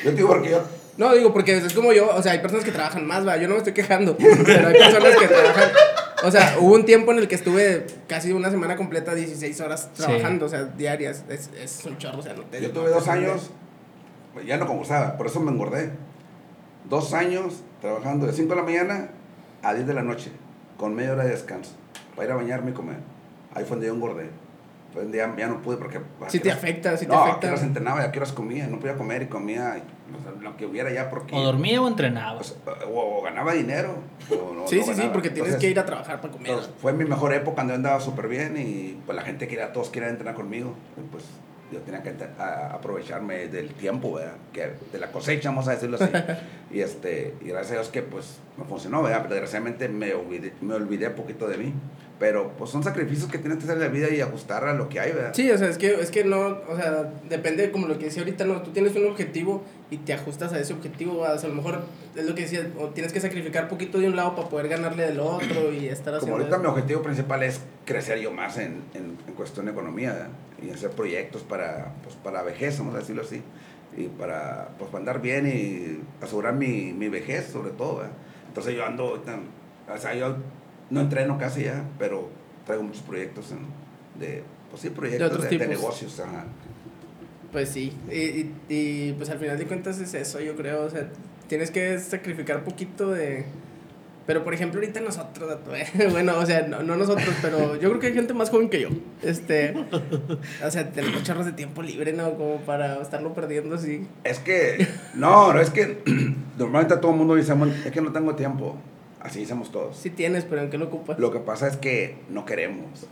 [0.04, 0.64] Yo te digo porque yo...
[0.96, 3.48] No, digo, porque es como yo, o sea, hay personas que trabajan más, va, yo
[3.48, 5.70] no me estoy quejando, pero hay personas que trabajan
[6.24, 9.92] o sea, hubo un tiempo en el que estuve casi una semana completa, 16 horas
[9.94, 11.26] trabajando, o sea, diarias.
[11.30, 13.52] Es, es, un chorro, o sea, no te Yo tuve dos años,
[14.46, 15.92] ya no concursaba, por eso me engordé.
[16.90, 19.10] Dos años trabajando de 5 de la mañana
[19.62, 20.32] a 10 de la noche,
[20.78, 21.72] con media hora de descanso,
[22.16, 22.98] para ir a bañarme y comer.
[23.54, 24.30] Ahí fue donde yo engordé.
[24.94, 26.00] Donde ya, no pude porque...
[26.28, 27.50] Si te afecta, si te afecta.
[27.50, 28.68] No, a entrenaba y a qué horas comía.
[28.68, 29.82] No podía comer y comía
[30.42, 31.36] lo que hubiera ya porque...
[31.36, 32.42] O dormía o entrenaba.
[32.94, 33.96] o, ganaba dinero.
[34.68, 36.58] sí, sí, sí, porque tienes que ir a trabajar para comer.
[36.78, 40.12] fue mi mejor época cuando andaba súper bien y pues la gente quería, todos querían
[40.12, 40.76] entrenar conmigo.
[41.12, 41.26] pues
[41.74, 44.36] yo tenía que aprovecharme del tiempo, ¿verdad?
[44.54, 46.10] Que de la cosecha, vamos a decirlo así.
[46.72, 49.24] y, este, y gracias a Dios que pues me funcionó, ¿verdad?
[49.24, 51.74] Pero desgraciadamente me olvidé, me olvidé un poquito de mí.
[52.24, 54.88] Pero pues son sacrificios que tienes que hacer en la vida y ajustar a lo
[54.88, 55.34] que hay, ¿verdad?
[55.34, 58.22] Sí, o sea, es que, es que no, o sea, depende como lo que decía
[58.22, 59.62] ahorita, no, tú tienes un objetivo
[59.92, 61.82] y te ajustas a ese objetivo, o sea, a lo mejor
[62.16, 65.06] es lo que decía, o tienes que sacrificar poquito de un lado para poder ganarle
[65.06, 66.38] del otro y estar haciendo...
[66.38, 70.30] Como ahorita mi objetivo principal es crecer yo más en, en, en cuestión de economía
[70.66, 73.42] y hacer proyectos para, pues, para vejez, vamos a decirlo así,
[73.98, 78.14] y para, pues, andar bien y asegurar mi, mi vejez sobre todo, ¿verdad?
[78.48, 79.22] Entonces yo ando,
[79.94, 80.38] o sea, yo
[80.94, 82.30] no entreno casi ya, pero
[82.66, 83.54] traigo muchos proyectos
[84.20, 86.46] de Pues sí, proyectos de, negocios, ajá.
[87.52, 87.94] Pues sí,
[88.70, 91.10] y, pues al final de cuentas es eso, yo creo, o sea,
[91.48, 93.46] tienes que sacrificar poquito de...
[94.26, 98.00] Pero por ejemplo ahorita nosotros, eh, bueno, o sea, no, no nosotros, pero yo creo
[98.00, 98.90] que hay gente más joven que yo,
[99.22, 99.74] este,
[100.66, 102.36] o sea, tenemos chorros de tiempo libre, ¿no?
[102.36, 104.08] Como para estarlo perdiendo así.
[104.24, 106.02] Es que, no, no, es que
[106.58, 108.78] normalmente todo el mundo dice, "Bueno, es que no tengo tiempo.
[109.24, 109.96] Así decimos todos.
[109.98, 111.18] Sí tienes, pero ¿en qué lo ocupas?
[111.18, 113.08] Lo que pasa es que no queremos.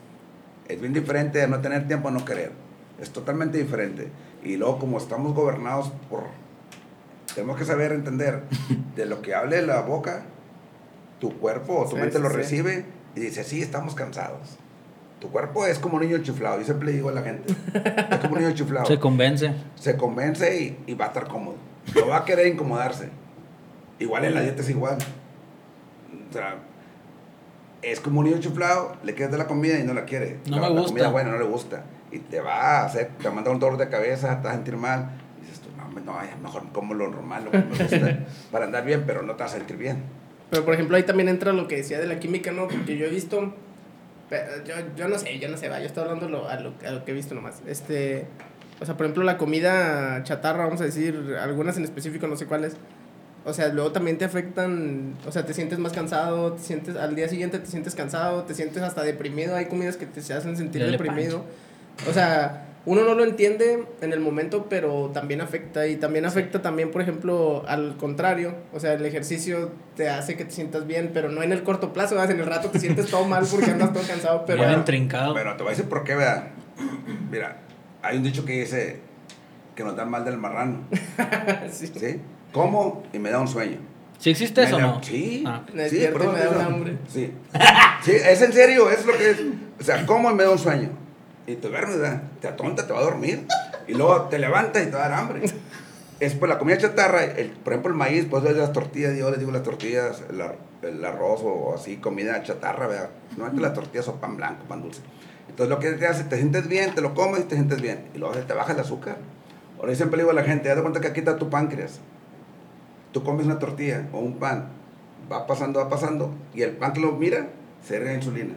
[0.68, 2.51] Es bien diferente de no tener tiempo a no querer.
[2.99, 4.09] Es totalmente diferente.
[4.43, 6.24] Y luego como estamos gobernados por...
[7.34, 8.43] Tenemos que saber entender
[8.95, 10.24] de lo que hable la boca,
[11.20, 12.36] tu cuerpo o tu Sí, mente sí, lo sí.
[12.36, 12.86] recibe
[13.16, 14.57] y dice, sí, estamos cansados.
[15.22, 16.57] Tu cuerpo es como un niño chiflado.
[16.59, 17.53] Yo siempre le digo a la gente,
[18.12, 18.86] es como un niño chiflado.
[18.88, 19.53] Se convence.
[19.76, 21.55] se convence y, y va a estar cómodo.
[21.95, 23.09] No va a querer incomodarse.
[23.99, 24.97] Igual en la dieta es igual.
[26.32, 26.55] O sea,
[27.82, 30.39] es como un niño chuflado, le quieres dar la comida y no la quiere.
[30.49, 30.88] No la, me la gusta.
[30.89, 31.84] comida buena no le gusta.
[32.11, 34.53] Y te va a hacer, te va a mandar un dolor de cabeza, te vas
[34.53, 35.11] a sentir mal.
[35.38, 38.19] Y dices tú, no, no, mejor como lo normal, lo que me gusta,
[38.51, 40.03] para andar bien, pero no te vas a sentir bien.
[40.49, 42.67] Pero por ejemplo ahí también entra lo que decía de la química, ¿no?
[42.67, 43.53] Porque yo he visto,
[44.65, 46.91] yo, yo no sé, yo no sé, va, yo estoy hablando lo- a, lo, a
[46.91, 47.61] lo que he visto nomás.
[47.65, 48.25] Este,
[48.82, 52.45] o sea, por ejemplo la comida chatarra, vamos a decir, algunas en específico, no sé
[52.47, 52.75] cuáles.
[53.44, 57.16] O sea, luego también te afectan, o sea, te sientes más cansado, te sientes, al
[57.16, 60.82] día siguiente te sientes cansado, te sientes hasta deprimido, hay comidas que te hacen sentir
[60.82, 61.44] Dale deprimido.
[62.08, 65.88] O sea, uno no lo entiende en el momento, pero también afecta.
[65.88, 68.56] Y también afecta también, por ejemplo, al contrario.
[68.74, 71.94] O sea, el ejercicio te hace que te sientas bien, pero no en el corto
[71.94, 72.32] plazo, ¿verdad?
[72.32, 74.64] En el rato te sientes todo mal porque andas todo cansado, pero...
[74.64, 75.34] Bien intrincado.
[75.36, 76.52] Pero te voy a decir por qué, vea.
[77.30, 77.58] Mira,
[78.02, 79.00] hay un dicho que dice
[79.76, 80.80] que nos da mal del marrano.
[81.72, 81.88] sí.
[81.88, 82.20] ¿Sí?
[82.52, 83.78] Como y me da un sueño.
[84.20, 85.04] ¿Sí existe eso o no?
[85.04, 85.43] Sí.
[85.47, 85.64] Ah.
[85.89, 86.97] Sí, por me da un hambre.
[87.08, 87.34] Sí.
[88.04, 89.38] Sí, es en serio, es lo que es.
[89.80, 90.89] O sea, como y me da un sueño.
[91.47, 92.22] Y te duermes, ¿verdad?
[92.39, 93.45] te atonta, te va a dormir.
[93.88, 95.41] Y luego te levantas y te va a dar hambre.
[96.20, 99.32] Es por la comida chatarra, el, por ejemplo, el maíz, pues es las tortillas, yo
[99.32, 103.10] les digo las tortillas, el, ar- el arroz o así, comida chatarra, ¿verdad?
[103.32, 105.02] Normalmente las tortillas son pan blanco, pan dulce.
[105.49, 108.06] Entonces lo que te hace, te sientes bien, te lo comes y te sientes bien.
[108.14, 109.18] Y luego te baja el azúcar.
[109.80, 111.99] Ahora yo siempre le digo a la gente, date cuenta que aquí está tu páncreas.
[113.12, 114.70] Tú comes una tortilla o un pan,
[115.32, 117.49] va pasando, va pasando, y el pan que lo mira,
[117.86, 118.53] se erga insulina.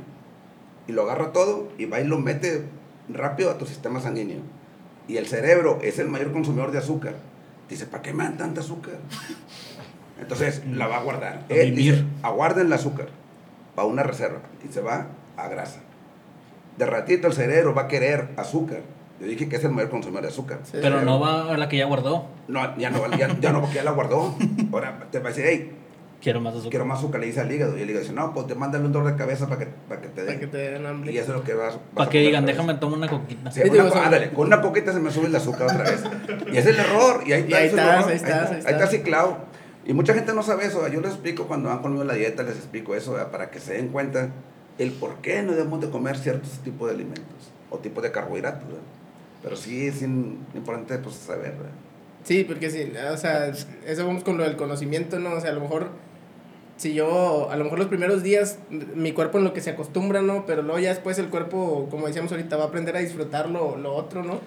[0.86, 2.64] Y lo agarra todo y va y lo mete
[3.08, 4.40] rápido a tu sistema sanguíneo.
[5.08, 7.14] Y el cerebro es el mayor consumidor de azúcar.
[7.68, 8.94] Dice, ¿para qué me dan tanta azúcar?
[10.20, 11.44] Entonces la va a guardar.
[11.48, 13.08] Él dice, aguarden el azúcar
[13.74, 15.80] para una reserva y se va a grasa.
[16.78, 18.82] De ratito el cerebro va a querer azúcar.
[19.20, 20.58] Yo dije que es el mayor consumidor de azúcar.
[20.64, 20.78] Sí.
[20.82, 22.26] Pero no va a la que ya guardó.
[22.48, 24.34] No, ya no, ya, ya no, porque ya la guardó.
[24.72, 25.72] Ahora te va a decir, hey,
[26.20, 26.70] Quiero más azúcar.
[26.70, 27.76] quiero más azúcar, le dice al hígado.
[27.76, 30.00] Y el hígado dice, no, pues te mándale un dolor de cabeza para que, para
[30.00, 30.40] que te Para den.
[30.40, 31.12] que te den hambre.
[31.12, 33.50] Y eso es lo que vas, vas Para a que digan, déjame tomar una coquita.
[33.50, 36.02] Sí, una ándale, con una coquita se me sube el azúcar otra vez.
[36.50, 37.22] Y es el error.
[37.26, 38.08] Y ahí está, Y ahí estás, error.
[38.10, 38.90] ahí estás, ahí Ahí está estás.
[38.90, 39.36] ciclado.
[39.86, 40.88] Y mucha gente no sabe eso.
[40.88, 43.30] Yo les explico cuando van conmigo en la dieta, les explico eso ¿verdad?
[43.30, 44.30] para que se den cuenta
[44.78, 48.66] el por qué no debemos de comer ciertos tipos de alimentos o tipos de carbohidratos.
[48.66, 48.82] ¿verdad?
[49.44, 51.52] Pero sí es importante pues, saber.
[51.52, 51.70] ¿verdad?
[52.24, 53.52] Sí, porque sí, o sea,
[53.86, 55.32] eso vamos con lo del conocimiento, ¿no?
[55.34, 55.90] O sea, a lo mejor,
[56.78, 60.22] si yo, a lo mejor los primeros días, mi cuerpo en lo que se acostumbra,
[60.22, 60.46] ¿no?
[60.46, 63.76] Pero luego ya después el cuerpo, como decíamos ahorita, va a aprender a disfrutar lo,
[63.76, 64.40] lo otro, ¿no?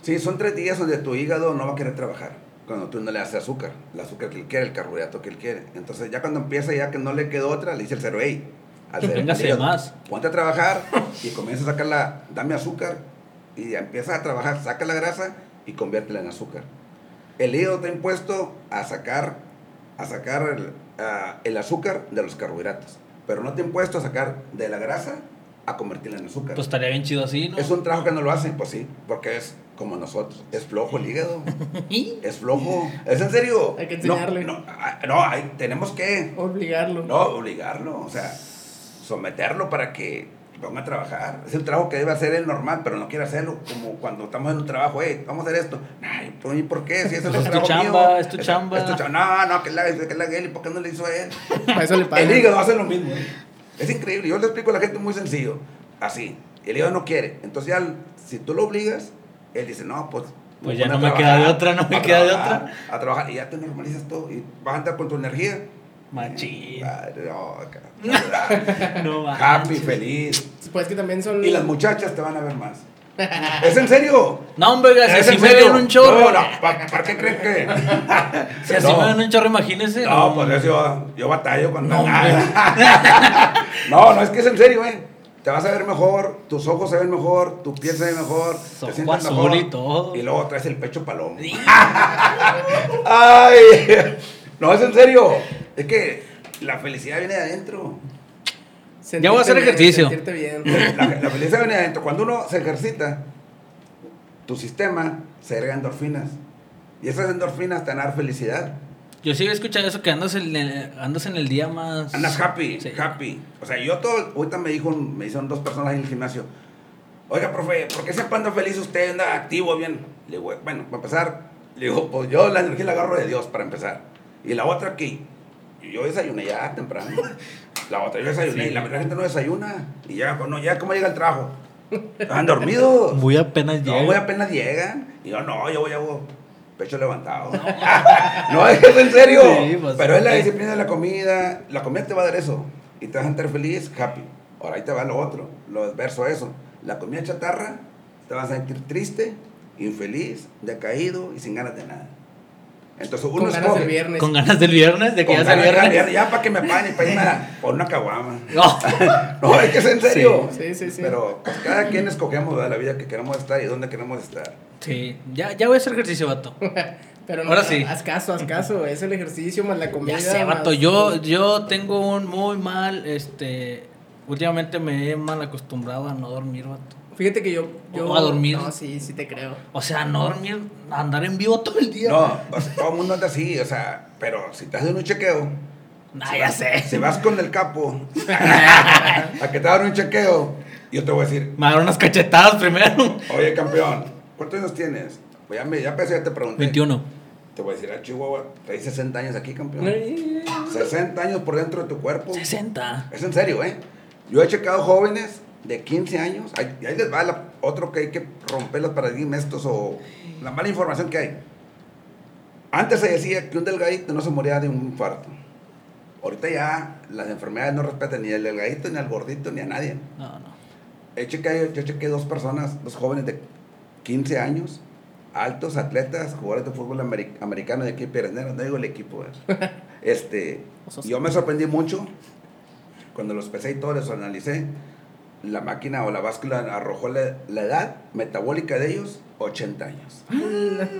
[0.00, 2.32] Sí, son tres días donde tu hígado no va a querer trabajar.
[2.66, 5.36] Cuando tú no le haces azúcar, el azúcar que él quiere, el carbohidrato que él
[5.36, 5.64] quiere.
[5.74, 8.48] Entonces, ya cuando empieza, ya que no le quedó otra, le dice el cero, hey,
[8.92, 9.92] al hígado, más.
[10.08, 10.82] Ponte a trabajar
[11.22, 12.96] y comienza a sacar la, dame azúcar.
[13.56, 15.34] Y ya empieza a trabajar, saca la grasa
[15.66, 16.62] y conviértela en azúcar.
[17.38, 19.36] El hígado está impuesto a sacar,
[19.98, 22.98] a sacar el, ah, el azúcar de los carbohidratos.
[23.26, 25.16] Pero no te ha impuesto a sacar de la grasa
[25.66, 26.54] a convertirla en azúcar.
[26.54, 27.58] Pues estaría bien chido así, ¿no?
[27.58, 30.44] Es un trabajo que no lo hacen, pues sí, porque es como nosotros.
[30.52, 31.42] Es flojo el hígado.
[32.22, 32.90] Es flojo.
[33.06, 33.76] Es en serio.
[33.78, 34.44] Hay que No, enseñarle.
[34.44, 37.04] No, ah, no, hay- tenemos que Obligarlo.
[37.04, 38.30] no obligarlo, o sea,
[39.04, 40.28] someterlo para que
[40.60, 41.40] ponga a trabajar.
[41.46, 44.52] Es el trabajo que debe hacer él normal, pero no quiere hacerlo como cuando estamos
[44.52, 45.80] en un trabajo, hey, vamos a hacer esto.
[46.02, 47.08] Ay, ¿pero ¿y por qué?
[47.08, 48.16] Si ese es, el Es tu chamba, mío.
[48.18, 48.78] es tu chamba.
[48.78, 49.46] Es tu chamba.
[49.46, 51.30] No, no, que la, que la él, ¿y por qué no le hizo a él?
[51.66, 52.30] Para eso le pagan.
[52.30, 53.10] El hígado hace lo mismo.
[53.78, 54.28] Es increíble.
[54.28, 55.58] Yo le explico a la gente muy sencillo.
[56.00, 56.36] Así.
[56.66, 57.38] El hígado no quiere.
[57.42, 57.94] Entonces ya,
[58.24, 59.12] si tú lo obligas,
[59.54, 60.24] él dice, no, pues...
[60.62, 62.94] Pues ya no me trabajar, queda de otra, no me queda de trabajar, otra.
[62.94, 63.30] A trabajar.
[63.30, 64.30] Y ya te normalizas todo.
[64.30, 65.58] Y vas a andar con tu energía.
[66.12, 66.82] Machín.
[67.26, 67.56] No.
[69.04, 70.48] No Happy, feliz.
[70.72, 71.44] Pues que también son...
[71.44, 72.78] Y las muchachas te van a ver más.
[73.62, 74.40] ¿Es en serio?
[74.56, 75.66] No, hombre, si ¿Es así en me serio?
[75.72, 76.30] ven un chorro.
[76.32, 77.68] No, no, ¿para, para qué crees que?
[78.64, 78.96] Si así No.
[78.98, 80.06] me ven un chorro, imagínese.
[80.06, 81.94] No, pues eso yo, yo batallo cuando...
[81.96, 82.02] No,
[83.90, 85.02] no, no, es que es en serio, eh.
[85.44, 88.56] te vas a ver mejor, tus ojos se ven mejor, tu piel se ve mejor,
[88.56, 89.56] te sientes azul mejor.
[89.56, 90.16] y todo.
[90.16, 91.36] Y luego traes el pecho palomo.
[93.04, 94.16] ¡Ay!
[94.60, 95.32] No, es en serio.
[95.76, 96.22] Es que
[96.60, 97.98] la felicidad viene de adentro.
[99.20, 100.08] Ya voy a hacer Sentirte ejercicio.
[100.08, 100.96] Bien, sentirte bien.
[100.96, 102.02] La, la felicidad viene de adentro.
[102.02, 103.22] Cuando uno se ejercita,
[104.46, 106.30] tu sistema se agrega endorfinas.
[107.02, 108.74] Y esas endorfinas te dar felicidad.
[109.22, 112.14] Yo sí he escuchado eso que andas en el, andas en el día más.
[112.14, 112.92] Andas happy, Sí.
[112.98, 113.40] happy.
[113.60, 116.44] O sea, yo todo, ahorita me dijo, me hicieron dos personas en el gimnasio.
[117.28, 119.10] Oiga, profe, ¿por qué siempre anda feliz usted?
[119.12, 120.00] Anda activo, bien.
[120.28, 121.40] Le digo, bueno, para empezar,
[121.76, 124.02] le digo, pues yo la energía la agarro de Dios para empezar.
[124.44, 125.20] Y la otra aquí,
[125.92, 127.10] yo desayuné ya temprano.
[127.90, 129.86] La otra, yo desayuné y la, la gente no desayuna.
[130.08, 131.50] Y ya, pues, no, ya, ¿cómo llega el trabajo?
[132.18, 133.14] Estaban dormidos.
[133.16, 134.04] Muy apenas No, llega.
[134.04, 135.08] güey, apenas llegan.
[135.24, 135.98] Y yo, no, yo voy a
[136.78, 137.50] pecho levantado.
[138.52, 139.42] no, es que es en serio.
[139.42, 141.62] Sí, pues, Pero es la disciplina de la comida.
[141.68, 142.64] La comida te va a dar eso.
[143.00, 144.22] Y te vas a sentir feliz, happy.
[144.62, 146.52] Ahora ahí te va lo otro, lo adverso a eso.
[146.84, 147.76] La comida chatarra
[148.28, 149.34] te vas a sentir triste,
[149.78, 152.08] infeliz, decaído y sin ganas de nada.
[153.00, 153.78] Entonces uno Con ganas escoge.
[153.80, 154.20] del viernes.
[154.20, 156.12] Con ganas del viernes, de que Con ya sea viernes.
[156.12, 157.22] ya para que me paguen y para irme
[157.62, 158.38] por una caguama.
[158.54, 158.78] No.
[159.42, 160.48] No, es que es en serio.
[160.56, 161.00] Sí, sí, sí.
[161.02, 162.70] Pero pues, cada quien escogemos ¿verdad?
[162.70, 164.54] la vida que queremos estar y dónde queremos estar.
[164.80, 166.54] Sí, ya, ya voy a hacer ejercicio, vato.
[167.26, 167.84] Pero no, Ahora sí.
[167.88, 168.84] haz caso, haz caso.
[168.86, 170.18] Es el ejercicio más la comida.
[170.18, 170.72] Ya sé, más- vato.
[170.72, 173.84] Yo, yo tengo un muy mal, este.
[174.28, 176.96] Últimamente me he mal acostumbrado a no dormir, vato.
[177.20, 177.68] Fíjate que yo.
[177.92, 178.56] yo O a dormir.
[178.56, 179.54] No, sí, sí te creo.
[179.74, 180.58] O sea, no dormir,
[180.90, 182.08] andar en vivo todo el día.
[182.08, 185.02] No, o sea, todo el mundo anda así, o sea, pero si te hacen un
[185.04, 185.46] chequeo,
[186.18, 186.82] Ah, ya sé.
[186.88, 188.00] si vas con el capo
[189.42, 190.54] a que te hagan un chequeo,
[190.90, 193.18] yo te voy a decir, Me unas cachetadas primero.
[193.36, 194.06] oye campeón,
[194.38, 195.20] ¿cuántos años tienes?
[195.46, 196.58] Pues ya, me, ya pensé, ya te pregunté.
[196.58, 197.02] 21.
[197.54, 199.86] Te voy a decir, ah, Chihuahua, traes 60 años aquí, campeón.
[199.86, 200.42] Ay,
[200.72, 202.32] 60 años por dentro de tu cuerpo.
[202.32, 203.10] 60.
[203.12, 203.76] Es en serio, ¿eh?
[204.30, 206.52] Yo he checado jóvenes de 15 años.
[206.56, 209.98] Ahí, ahí les va la- otro que hay que romper los paradigmas estos o
[210.42, 211.36] la mala información que hay.
[212.72, 215.28] Antes se decía que un delgadito no se moría de un infarto.
[216.22, 219.96] Ahorita ya las enfermedades no respetan ni al delgadito, ni al gordito, ni a nadie.
[220.18, 220.50] No, no.
[221.16, 223.40] He checado, yo dos personas, dos jóvenes de
[224.04, 224.80] 15 años,
[225.34, 229.24] altos atletas, jugadores de fútbol ameri- americano de aquí Pirenero, no digo el equipo.
[230.02, 230.62] Este,
[231.04, 232.06] yo me sorprendí mucho
[233.12, 234.64] cuando los pesé y todo, los analicé.
[235.42, 240.24] La máquina o la báscula arrojó la, la edad metabólica de ellos, 80 años.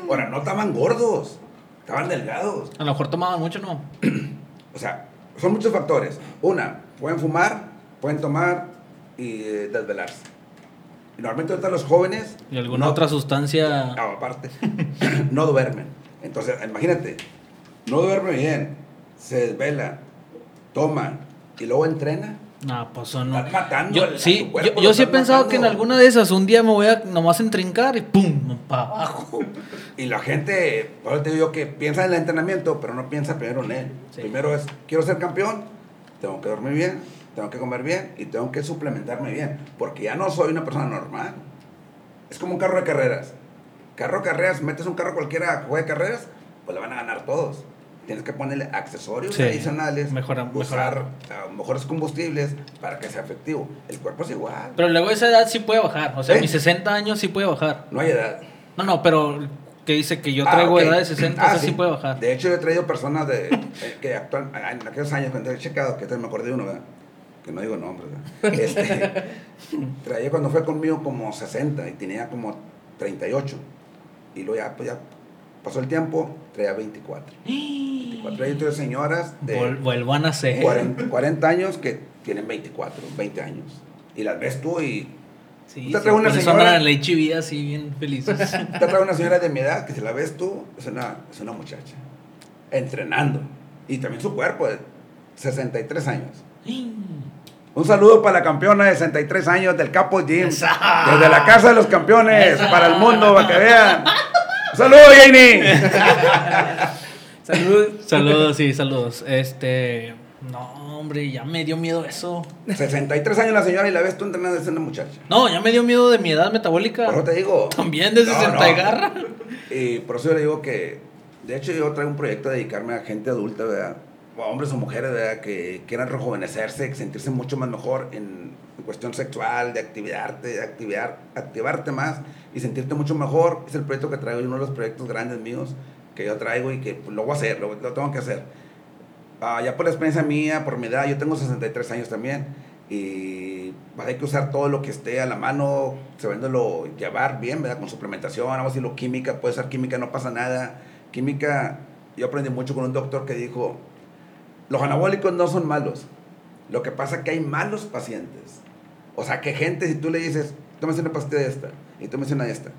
[0.08, 1.38] Ahora, no estaban gordos,
[1.80, 2.70] estaban delgados.
[2.78, 3.80] A lo mejor tomaban mucho, ¿no?
[4.74, 6.20] O sea, son muchos factores.
[6.42, 7.64] Una, pueden fumar,
[8.00, 8.68] pueden tomar
[9.18, 10.22] y eh, desvelarse.
[11.18, 12.36] Y normalmente ahorita los jóvenes...
[12.52, 13.92] Y alguna no- otra sustancia.
[13.98, 14.48] Ah, aparte,
[15.32, 15.86] no duermen.
[16.22, 17.16] Entonces, imagínate,
[17.90, 18.76] no duerme bien,
[19.18, 19.98] se desvela,
[20.72, 21.18] toma
[21.58, 22.36] y luego entrena.
[22.66, 23.38] No, pues eso no.
[23.38, 25.50] Están matando Yo, sí, cuerpo, yo, yo sí he pensado matando.
[25.50, 28.58] que en alguna de esas un día me voy a nomás entrincar y ¡pum!
[28.68, 29.40] para abajo.
[29.96, 33.38] Y la gente, por eso te digo que piensa en el entrenamiento, pero no piensa
[33.38, 33.92] primero en él.
[34.14, 34.20] Sí.
[34.20, 35.64] Primero es, quiero ser campeón,
[36.20, 37.00] tengo que dormir bien,
[37.34, 40.86] tengo que comer bien y tengo que suplementarme bien, porque ya no soy una persona
[40.86, 41.34] normal.
[42.30, 43.32] Es como un carro de carreras.
[43.96, 46.28] Carro de carreras, metes un carro cualquiera a juego de carreras,
[46.64, 47.64] pues le van a ganar todos.
[48.10, 49.44] Tienes que ponerle accesorios Sí.
[49.44, 53.68] adicionales, Mejora- usar ah, mejores combustibles para que sea efectivo.
[53.88, 54.72] El cuerpo es igual.
[54.74, 56.14] Pero luego esa edad sí puede bajar.
[56.16, 56.40] O sea, ¿Eh?
[56.40, 57.86] mis 60 años sí puede bajar.
[57.92, 58.40] No hay edad.
[58.76, 59.48] No, no, pero
[59.86, 61.70] que dice que yo Ah, traigo edad de 60, Ah, sí.
[61.70, 62.18] puede bajar.
[62.18, 65.58] De hecho, yo he traído personas de, eh, que actúan en aquellos años cuando he
[65.58, 66.80] checado, que me acordé de uno, ¿verdad?
[67.44, 68.08] Que no digo nombres,
[68.42, 68.60] ¿verdad?
[68.60, 69.22] Este,
[70.02, 72.56] traía cuando fue conmigo como 60 y tenía como
[72.98, 73.56] 38.
[74.34, 74.98] Y luego ya, pues ya
[75.64, 77.34] pasó el tiempo, traía 24.
[77.46, 78.44] 24.
[78.44, 80.62] Hay otras señoras de Vuel- vuelvan a ser.
[80.62, 83.64] 40, 40 años que tienen 24, 20 años.
[84.16, 85.08] Y las ves tú y
[85.66, 88.36] Sí, Te sí, traigo una señora- la HIV así bien felices.
[88.80, 91.40] Te trae una señora de mi edad que si la ves tú, es una, es
[91.40, 91.94] una muchacha.
[92.72, 93.40] Entrenando.
[93.86, 94.78] Y también su cuerpo de
[95.36, 96.30] 63 años.
[97.72, 100.48] Un saludo para la campeona de 63 años del Capo Gym.
[100.48, 104.04] Desde la casa de los campeones, para el mundo, para que vean.
[104.80, 105.62] Un saludo, Janie.
[107.42, 107.88] Salud.
[108.06, 109.24] saludos, sí, saludos.
[109.26, 110.14] Este.
[110.50, 112.46] No, hombre, ya me dio miedo eso.
[112.66, 115.18] 63 años la señora y la ves tú entrenando, es una muchacha.
[115.28, 117.04] No, ya me dio miedo de mi edad metabólica.
[117.04, 117.68] Por eso te digo.
[117.76, 118.68] También de No, 60 no.
[118.68, 119.12] y garra.
[119.70, 121.00] Y por eso yo le digo que,
[121.42, 123.96] de hecho, yo traigo un proyecto de dedicarme a gente adulta, ¿verdad?
[124.38, 125.40] O a hombres o mujeres, ¿verdad?
[125.42, 128.52] Que quieran rejuvenecerse, sentirse mucho más mejor en,
[128.82, 132.20] cuestión sexual, de activarte, de activar, activarte más
[132.54, 133.64] y sentirte mucho mejor.
[133.68, 135.74] Es el proyecto que traigo uno de los proyectos grandes míos
[136.14, 138.42] que yo traigo y que pues, lo voy a hacer, lo, lo tengo que hacer.
[139.40, 142.46] Ah, ya por la experiencia mía, por mi edad, yo tengo 63 años también.
[142.88, 147.62] y pues, hay que usar todo lo que esté a la mano, sabiéndolo llevar bien,
[147.62, 147.78] ¿verdad?
[147.78, 150.80] Con suplementación, vamos a decirlo, química, puede ser química, no pasa nada.
[151.10, 151.80] Química,
[152.16, 153.76] yo aprendí mucho con un doctor que dijo,
[154.68, 156.06] los anabólicos no son malos,
[156.70, 158.60] lo que pasa es que hay malos pacientes.
[159.20, 161.68] O sea, que gente, si tú le dices, tómese una pastilla de esta,
[162.00, 162.70] y tómese una de esta,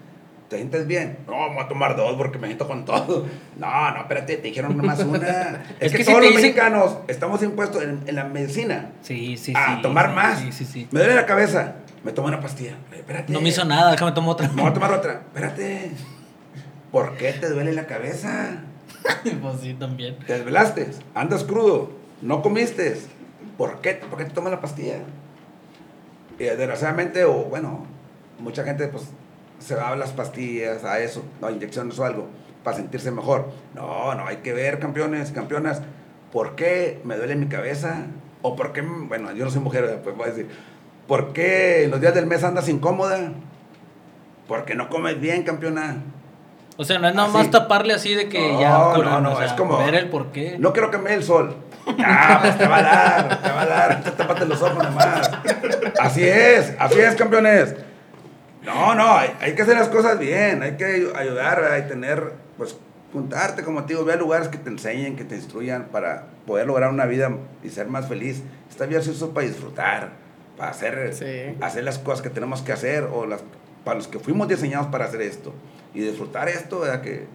[0.49, 1.19] ¿te sientes bien?
[1.27, 3.25] No, voy a tomar dos porque me siento con todo.
[3.57, 5.63] No, no, espérate, te dijeron nomás una.
[5.79, 9.53] es, Es que, todos los dicen- mexicanos estamos impuestos en, en la medicina Sí, sí,
[9.55, 9.81] a sí.
[9.83, 10.39] tomar más.
[10.39, 10.87] Sí, sí, sí.
[10.91, 12.75] Me duele la cabeza, me tomo una pastilla.
[12.91, 13.31] Espérate.
[13.31, 14.47] No me hizo nada, déjame tomar otra.
[14.49, 15.11] Me voy a tomar otra.
[15.27, 15.91] Espérate.
[16.91, 18.63] ¿Por qué te duele la cabeza?
[19.23, 20.17] pues sí, también.
[20.25, 21.91] Te desvelaste, andas crudo,
[22.23, 22.97] no comiste.
[23.57, 24.95] ¿Por qué, ¿Por qué te tomas la pastilla?
[26.39, 27.85] Y desgraciadamente, o bueno,
[28.39, 29.03] mucha gente pues
[29.59, 32.27] se va a las pastillas, a eso, a inyecciones o algo,
[32.63, 33.51] para sentirse mejor.
[33.75, 35.81] No, no, hay que ver, campeones y campeonas,
[36.31, 38.05] ¿por qué me duele mi cabeza?
[38.41, 40.49] O por qué, bueno, yo no soy mujer, pues voy a decir,
[41.07, 43.33] ¿por qué los días del mes andas incómoda?
[44.47, 45.97] Porque no comes bien, campeona.
[46.77, 47.37] O sea, no es nada Así.
[47.37, 48.69] más taparle así de que No, ya.
[48.77, 50.55] no, curan, no, o sea, es como- Ver el porqué.
[50.57, 51.55] No quiero que me dé el sol.
[52.03, 54.03] Ah, pues te va a dar, te va a dar.
[54.03, 55.31] Tápate los ojos nomás.
[55.99, 57.75] Así es, así es, campeones.
[58.63, 60.61] No, no, hay, hay que hacer las cosas bien.
[60.63, 61.85] Hay que ayudar ¿verdad?
[61.85, 62.75] y tener, pues,
[63.11, 66.67] juntarte, como te digo, ve a lugares que te enseñen, que te instruyan para poder
[66.67, 67.31] lograr una vida
[67.63, 68.43] y ser más feliz.
[68.69, 70.09] Esta vida se hizo para disfrutar,
[70.57, 71.57] para hacer, Sí.
[71.61, 73.41] hacer las cosas que tenemos que hacer o las
[73.83, 75.53] para los que fuimos diseñados para hacer esto.
[75.95, 77.01] Y disfrutar esto, ¿verdad?
[77.01, 77.25] Que,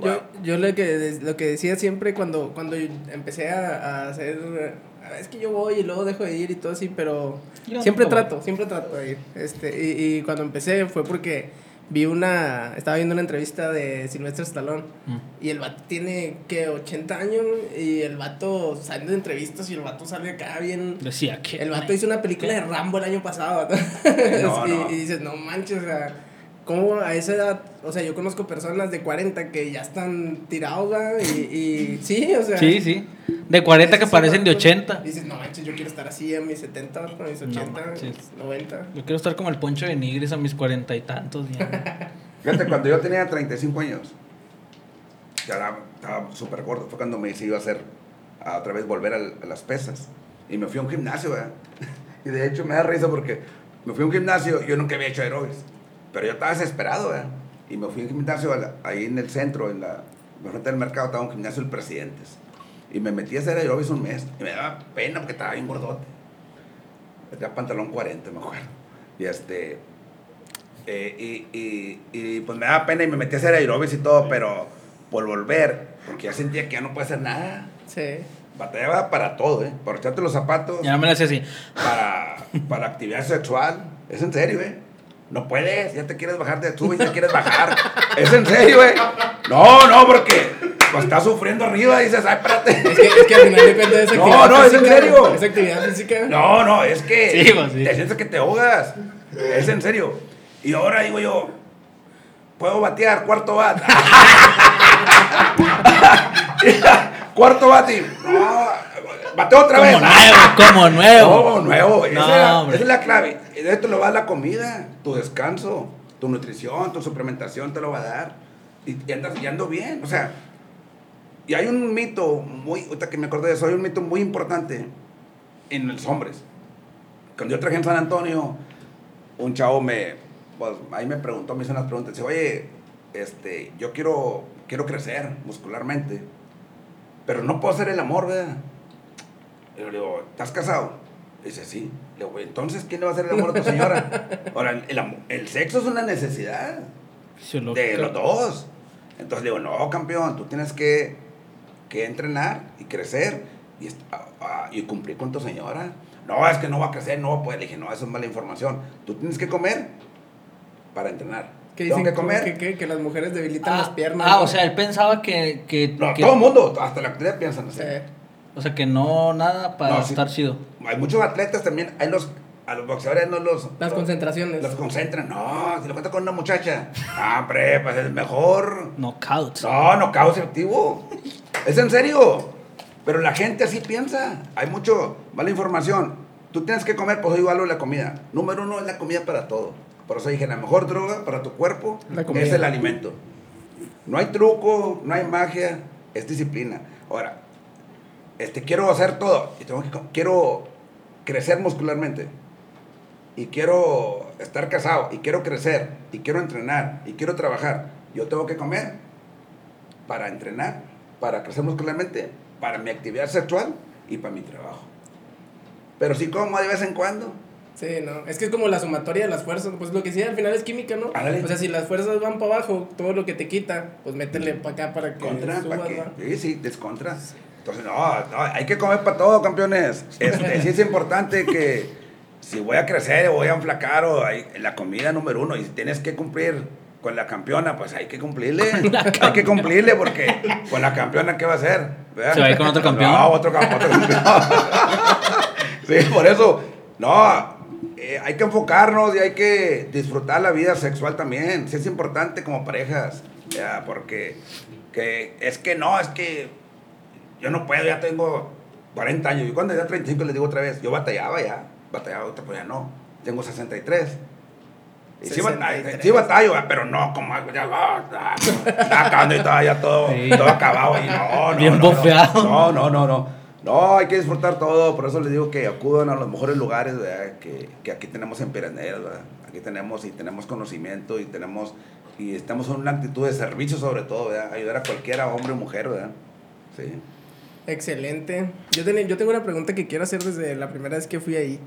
[0.00, 0.20] Yo, wow.
[0.42, 3.76] yo lo que, lo que decía siempre cuando, cuando empecé a,
[4.06, 4.36] a hacer...
[5.18, 8.04] Es que yo voy y luego dejo de ir y todo así, pero Yo siempre
[8.04, 8.10] voy.
[8.10, 9.18] trato, siempre trato de ir.
[9.34, 11.50] Este, y, y cuando empecé fue porque
[11.90, 12.74] vi una...
[12.76, 14.82] Estaba viendo una entrevista de Silvestre Stallone.
[15.06, 15.16] Mm.
[15.40, 17.44] Y el vato tiene, que 80 años
[17.76, 20.98] y el vato sale de entrevistas y el vato sale acá bien...
[21.00, 21.56] Decía que.
[21.56, 23.68] El vato hizo una película de Rambo el año pasado.
[23.70, 23.76] ¿no?
[24.42, 24.90] No, y, no.
[24.90, 26.14] y dices, no manches, o sea,
[26.68, 27.60] ¿cómo a esa edad?
[27.82, 31.14] O sea, yo conozco personas de 40 que ya están tirados, ¿verdad?
[31.34, 32.58] Y, y sí, o sea.
[32.58, 33.06] Sí, sí.
[33.48, 34.94] De 40 que parecen de vatos, 80.
[35.00, 38.16] Dices, no manches, yo quiero estar así a mis 70, a mis 80, manches.
[38.36, 38.86] 90.
[38.94, 41.46] Yo quiero estar como el poncho de Nigris a mis cuarenta y tantos.
[41.58, 42.12] ya.
[42.42, 44.12] Fíjate, cuando yo tenía 35 años,
[45.46, 46.86] ya era- estaba súper gordo.
[46.88, 47.80] Fue cuando me decidí a hacer,
[48.44, 50.08] a otra vez volver al- a, las pesas.
[50.50, 51.50] Y me fui a un gimnasio, ¿verdad?
[52.24, 53.40] Y de hecho me da risa porque
[53.86, 55.58] me fui a un gimnasio, yo nunca había hecho aeróbics,
[56.12, 57.26] pero yo estaba desesperado, ¿verdad?
[57.70, 60.02] Y me fui a un gimnasio la- ahí en el centro, en la
[60.42, 62.38] frente del mercado, estaba un gimnasio del Presidentes.
[62.92, 64.26] Y me metí a hacer aeróbics un mes.
[64.40, 66.04] Y me daba pena porque estaba bien gordote.
[67.30, 68.64] Tenía pantalón 40, me acuerdo.
[69.18, 69.78] Y este.
[70.86, 71.14] eh,
[71.52, 74.26] y, y, y, pues me daba pena y me metí a hacer aeróbics y todo,
[74.28, 74.66] pero
[75.10, 77.66] por volver, porque ya sentía que ya no puede hacer nada.
[77.86, 78.18] Sí.
[78.56, 79.72] Batallaba para todo, ¿eh?
[79.84, 81.42] Para echarte los zapatos, Ya no me la hacía así.
[81.74, 82.36] para,
[82.68, 83.84] para actividad sexual.
[84.08, 84.78] Es en serio, ¿eh?
[85.30, 87.76] No puedes, ya te quieres bajar de tu y te quieres bajar.
[88.16, 88.94] Es en serio, ¿eh?
[89.50, 90.52] No, no, porque
[90.90, 92.70] pues estás sufriendo arriba y dices, ay, espérate.
[92.70, 95.34] Es que, es que al final depende de esa No, actividad no, es en serio.
[95.34, 96.14] Esa actividad física.
[96.28, 97.84] No, no, es que Sí, pues, sí.
[97.84, 98.94] te sientes que te ahogas.
[99.36, 100.18] Es en serio.
[100.64, 101.50] Y ahora digo yo,
[102.58, 103.82] puedo batear cuarto bat.
[107.38, 108.66] cuarto bat y no,
[109.36, 110.00] bateo otra Como vez.
[110.00, 111.30] nuevo, como nuevo.
[111.54, 112.06] No, nuevo.
[112.06, 113.38] Esa, No, es la clave.
[113.54, 115.88] De esto lo va a dar la comida, tu descanso,
[116.20, 118.32] tu nutrición, tu suplementación te lo va a dar.
[118.84, 120.00] Y, y andas y ando bien.
[120.02, 120.32] O sea,
[121.46, 124.20] y hay un mito muy, ahorita que me acordé de eso, hay un mito muy
[124.20, 124.86] importante
[125.70, 126.42] en los hombres.
[127.36, 128.56] Cuando yo traje en San Antonio,
[129.38, 130.16] un chavo me,
[130.58, 132.68] pues, ahí me preguntó, me hizo unas preguntas, dice, oye,
[133.14, 136.22] este, yo quiero, quiero crecer muscularmente,
[137.28, 138.56] pero no puedo hacer el amor, ¿verdad?
[139.76, 140.92] Y le digo, ¿estás casado?
[141.44, 141.90] Dice, sí.
[142.18, 144.28] Le digo, entonces, ¿quién le va a hacer el amor a tu señora?
[144.54, 146.78] Ahora, el, amor- el sexo es una necesidad
[147.74, 148.66] de los dos.
[149.18, 151.16] Entonces le digo, no, campeón, tú tienes que,
[151.90, 153.42] que entrenar y crecer
[153.78, 155.92] y, ah, ah, y cumplir con tu señora.
[156.26, 157.60] No, es que no va a crecer, no va a poder.
[157.60, 158.80] Le dije, no, eso es mala información.
[159.06, 159.88] Tú tienes que comer
[160.94, 161.50] para entrenar.
[161.78, 162.42] Que dicen que comer.
[162.42, 164.26] que, que, que las mujeres debilitan Ah, las piernas.
[164.28, 164.42] ah, ¿no?
[164.42, 165.62] o sea, él pensaba que.
[165.68, 167.78] que, No, que- todo el mundo, hasta la actividad piensan así.
[167.78, 167.84] Sí.
[168.56, 170.14] O sea, que no, nada para No, sí.
[170.14, 170.56] estar chido.
[170.84, 172.28] Hay muchos atletas también, hay los,
[172.66, 173.68] a los boxeadores no los...
[173.78, 174.60] Las los- concentraciones.
[174.60, 175.28] Los concentran.
[175.28, 176.88] No, si lo cuento con una muchacha.
[177.16, 178.94] Ah, hombre, pues es mejor.
[178.98, 181.08] No, no causa activo.
[181.64, 182.48] Es en serio.
[183.04, 184.42] Pero la gente así piensa.
[184.56, 186.16] Hay mucho mala información.
[186.50, 188.16] Tú tienes que comer, pues igual la comida.
[188.32, 189.74] Número uno es la comida para todo.
[190.08, 192.00] Por eso dije, la mejor droga para tu cuerpo
[192.34, 193.12] es el alimento.
[194.06, 195.80] No hay truco, no hay magia,
[196.14, 196.80] es disciplina.
[197.10, 197.42] Ahora,
[198.38, 199.52] este, quiero hacer todo.
[199.60, 200.66] Y tengo que, quiero
[201.24, 202.26] crecer muscularmente
[203.36, 208.46] y quiero estar casado y quiero crecer y quiero entrenar y quiero trabajar, yo tengo
[208.46, 208.94] que comer
[210.06, 210.82] para entrenar,
[211.20, 212.30] para crecer muscularmente,
[212.60, 213.74] para mi actividad sexual
[214.08, 214.80] y para mi trabajo.
[215.98, 217.32] Pero si como de vez en cuando,
[217.78, 218.26] Sí, no.
[218.26, 219.72] Es que es como la sumatoria de las fuerzas.
[219.78, 221.12] Pues lo que sí, al final es química, ¿no?
[221.14, 221.44] Ándale.
[221.44, 224.54] O sea, si las fuerzas van para abajo, todo lo que te quita, pues métele
[224.54, 225.78] para acá para que contra, subas.
[225.78, 225.86] ¿no?
[226.18, 227.16] Sí, sí, descontra.
[227.58, 230.04] Entonces, no, no, hay que comer para todo, campeones.
[230.18, 231.88] Este, sí es importante que
[232.40, 235.62] si voy a crecer o voy a enflacar o hay, la comida número uno y
[235.62, 236.64] si tienes que cumplir
[237.00, 238.64] con la campeona, pues hay que cumplirle.
[239.20, 241.90] hay que cumplirle porque con la campeona, ¿qué va a hacer?
[242.16, 242.34] ¿Verdad?
[242.34, 243.12] ¿Se va a ir con otro campeón?
[243.12, 244.22] No, otro, otro campeón.
[245.86, 246.60] sí, por eso,
[246.98, 247.57] no,
[248.08, 251.68] eh, hay que enfocarnos y hay que disfrutar la vida sexual también.
[251.68, 254.34] Sí es importante como parejas, ya, porque
[254.92, 256.48] que es que no, es que
[257.38, 258.50] yo no puedo, ya tengo
[258.94, 259.48] 40 años.
[259.48, 262.64] Y cuando ya 35 les digo otra vez, yo batallaba ya, batallaba, otra pues ya
[262.64, 262.90] no.
[263.24, 264.16] Tengo 63.
[265.20, 266.02] Y sí, batalla, 63.
[266.02, 268.34] sí batallo, ya, pero no como ya, ah, ah,
[268.88, 270.30] ya acabando y todo, ya todo, Sí.
[270.34, 270.96] todo acabado.
[271.04, 271.90] Y no, no, Bien no.
[271.90, 272.42] bofeado.
[272.42, 273.37] No, no, no, no.
[273.64, 276.96] No, hay que disfrutar todo, por eso les digo que acudan a los mejores lugares
[276.98, 277.38] ¿verdad?
[277.40, 279.20] Que, que aquí tenemos en Piraneras, ¿verdad?
[279.48, 281.74] Aquí tenemos y tenemos conocimiento y tenemos
[282.18, 284.52] y estamos en una actitud de servicio sobre todo, ¿verdad?
[284.52, 286.10] Ayudar a cualquiera, hombre o mujer, ¿verdad?
[286.76, 286.92] Sí.
[287.66, 288.50] Excelente.
[288.72, 291.36] Yo, tenía, yo tengo una pregunta que quiero hacer desde la primera vez que fui
[291.36, 291.60] ahí.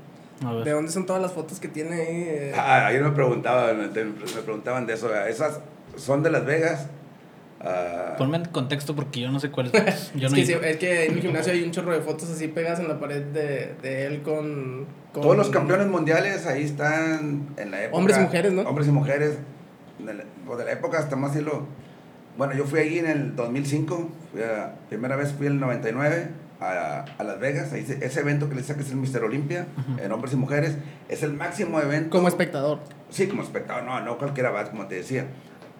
[0.44, 0.64] A ver.
[0.64, 2.24] ¿De dónde son todas las fotos que tiene ahí?
[2.28, 2.52] eh?
[2.56, 5.28] Ah, ayer me preguntaban, me me preguntaban de eso, ¿verdad?
[5.28, 5.60] Esas
[5.96, 6.86] son de Las Vegas.
[7.62, 10.12] Ah, Ponme en contexto porque yo no sé cuál es.
[10.14, 10.60] Yo es, no que, sí, ido.
[10.62, 13.22] es que en el gimnasio hay un chorro de fotos así pegadas en la pared
[13.22, 17.98] de, de él con, con- Todos los campeones mundiales ahí están en la época.
[17.98, 18.62] Hombres y mujeres, ¿no?
[18.62, 19.38] Hombres y mujeres.
[19.98, 21.66] De la, pues de la época hasta más decirlo.
[22.36, 24.08] Bueno, yo fui ahí en el 2005.
[24.32, 26.28] Fui a- primera vez fui en el 99
[26.60, 27.72] a, a Las Vegas.
[27.72, 29.66] Ahí se- ese evento que les decía que es el Mister Olympia
[30.02, 30.76] en hombres y mujeres.
[31.08, 32.10] Es el máximo evento.
[32.10, 32.78] Como espectador.
[33.10, 33.84] Sí, como espectador.
[33.84, 35.26] No, no cualquiera va, como te decía.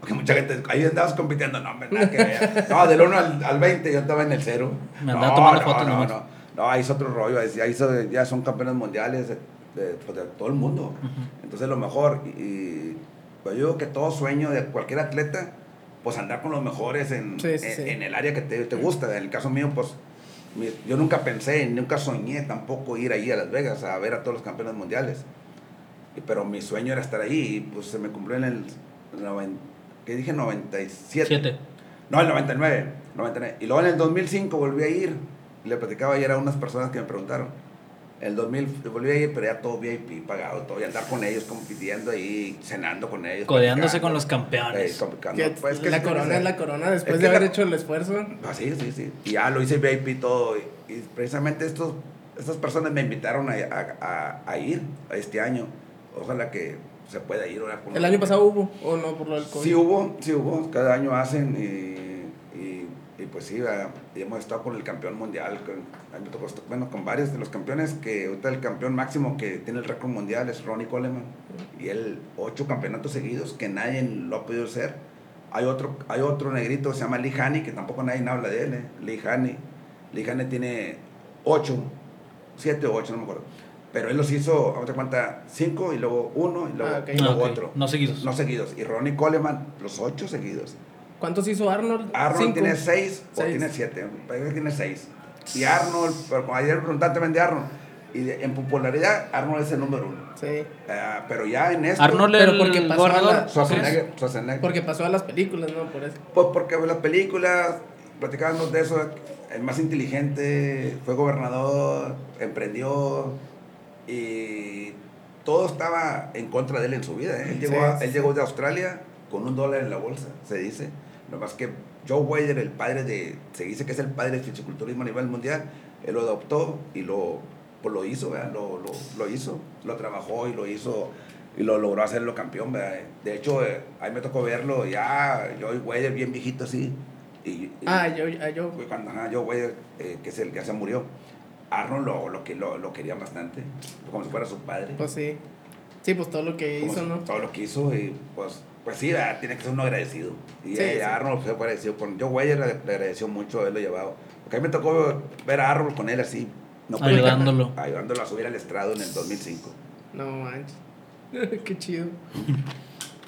[0.03, 2.65] Porque mucha gente, ahí andabas compitiendo, no, hombre, nada que.
[2.69, 4.73] No, del 1 al, al, 20 yo estaba en el 0.
[5.05, 6.23] Me andaba no, tomando no, no, no,
[6.57, 9.37] no, ahí es otro rollo, ahí son, ya son campeones mundiales de,
[9.77, 10.93] de, pues, todo el mundo.
[11.45, 12.97] Entonces, lo mejor, y,
[13.45, 15.53] pues, yo digo que todo sueño de cualquier atleta,
[16.03, 19.17] pues andar con los mejores en, en, el área que te, te gusta.
[19.17, 19.95] En el caso mío, pues
[20.89, 24.35] yo nunca pensé, nunca soñé tampoco ir ahí a Las Vegas a ver a todos
[24.35, 25.19] los campeones mundiales.
[26.27, 28.65] Pero mi sueño era estar ahí y pues se me cumplió en el
[29.23, 29.72] 90
[30.05, 31.27] que dije 97.
[31.27, 31.57] Siete.
[32.11, 32.87] No, el 99,
[33.17, 33.57] 99.
[33.61, 35.17] Y luego en el 2005 volví a ir.
[35.65, 37.49] Le platicaba ayer a unas personas que me preguntaron.
[38.21, 40.81] En El 2000 volví a ir, pero ya todo VIP pagado, todo.
[40.81, 43.47] Y andar con ellos compitiendo ahí, cenando con ellos.
[43.47, 45.01] Codeándose con los campeones.
[45.03, 48.15] Eh, que, pues, que la corona es la corona después de haber hecho el esfuerzo.
[48.45, 49.13] Ah, sí, sí, sí.
[49.25, 50.57] Y ya lo hice VIP todo.
[50.57, 50.63] Y,
[51.17, 51.95] precisamente estos,
[52.39, 55.67] estas personas me invitaron a, a, a, a ir este año.
[56.15, 56.77] Ojalá que
[57.13, 57.61] se pueda ir.
[57.61, 59.63] ahora El año pasado hubo, o no, por lo del COVID.
[59.63, 60.71] Sí hubo, sí hubo.
[60.71, 62.89] Cada año hacen y, y,
[63.19, 63.63] y pues sí,
[64.15, 65.61] hemos estado con el campeón mundial.
[65.65, 65.85] Con,
[66.69, 70.11] bueno, con varios de los campeones que ahorita el campeón máximo que tiene el récord
[70.11, 71.25] mundial es Ronnie Coleman.
[71.79, 74.95] Y él, ocho campeonatos seguidos que nadie lo ha podido hacer.
[75.51, 78.65] Hay otro, hay otro negrito que se llama Lee Haney, que tampoco nadie habla de
[78.65, 78.75] él.
[78.75, 78.85] ¿eh?
[79.03, 79.57] Lee Haney.
[80.15, 80.97] Lee Haney tiene
[81.45, 81.77] ocho,
[82.57, 83.43] siete o ocho, no me acuerdo.
[83.93, 87.09] Pero él los hizo, a cuenta, cinco y luego uno y luego, Ah, ok.
[87.15, 87.51] y luego Ah, ok.
[87.51, 87.71] otro.
[87.75, 88.25] No seguidos.
[88.25, 88.75] No seguidos.
[88.77, 90.75] Y Ronnie Coleman, los ocho seguidos.
[91.21, 92.11] ¿Cuántos hizo Arnold?
[92.15, 92.55] Arnold Cinco.
[92.55, 93.51] tiene seis o Seis.
[93.51, 94.07] tiene siete.
[94.27, 95.09] Parece que tiene seis.
[95.55, 97.67] Y Arnold, pero como ayer preguntaste también de Arnold.
[98.15, 100.19] Y de- en popularidad, Arnold es el número uno.
[100.41, 100.65] Sí.
[100.89, 102.03] Ah, pero ya en esto.
[102.03, 103.35] Arnold Pero el porque pasó a gobernador.
[103.35, 104.61] la- Schwarzenegger, Schwarzenegger.
[104.61, 105.91] Porque pasó a las películas, ¿no?
[105.93, 106.15] Por eso.
[106.35, 107.77] Pues porque las películas,
[108.21, 109.11] platicábamos de eso,
[109.55, 113.33] el más inteligente, fue gobernador, emprendió
[114.07, 114.93] y
[115.45, 117.37] todo estaba en contra de él en su vida.
[117.43, 117.51] ¿eh?
[117.53, 119.01] Él, llegó, a- él llegó de Australia
[119.31, 120.91] con un dólar en la bolsa, se dice.
[121.31, 121.71] Nomás que
[122.09, 125.27] Joe Weider, el padre de, se dice que es el padre del fisiculturismo a nivel
[125.27, 125.65] mundial,
[126.05, 127.41] él lo adoptó y lo,
[127.83, 128.53] pues lo hizo, ¿verdad?
[128.53, 131.11] Lo, lo, lo hizo, lo trabajó y lo hizo
[131.57, 132.99] y lo logró hacerlo campeón, ¿verdad?
[133.25, 136.93] De hecho, eh, ahí me tocó verlo ya, Joe Weider bien viejito así.
[137.45, 138.71] Y, y- Ah, yo, ah, yo.
[138.73, 141.05] fue cuando ajá, Joe Weider, eh, que es el que ya se murió,
[141.81, 143.63] Arnold lo, lo, que, lo, lo quería bastante,
[144.11, 144.95] como si fuera su padre.
[144.99, 145.37] Pues sí.
[146.03, 147.19] Sí, pues todo lo que Como hizo, ¿no?
[147.21, 149.39] Todo lo que hizo y pues, pues sí, ¿verdad?
[149.41, 150.33] tiene que ser uno agradecido.
[150.65, 151.01] Y Sí, eh, sí.
[151.01, 154.17] Arnold fue agradecido con Joe Weider, le, le agradeció mucho haberlo llevado.
[154.43, 156.49] Porque a mí me tocó ver a Arnold con él así.
[156.89, 157.71] No Ayudándolo.
[157.77, 159.71] ayudándolo a subir al estrado en el 2005.
[160.15, 160.77] No manches.
[161.65, 162.07] Qué chido.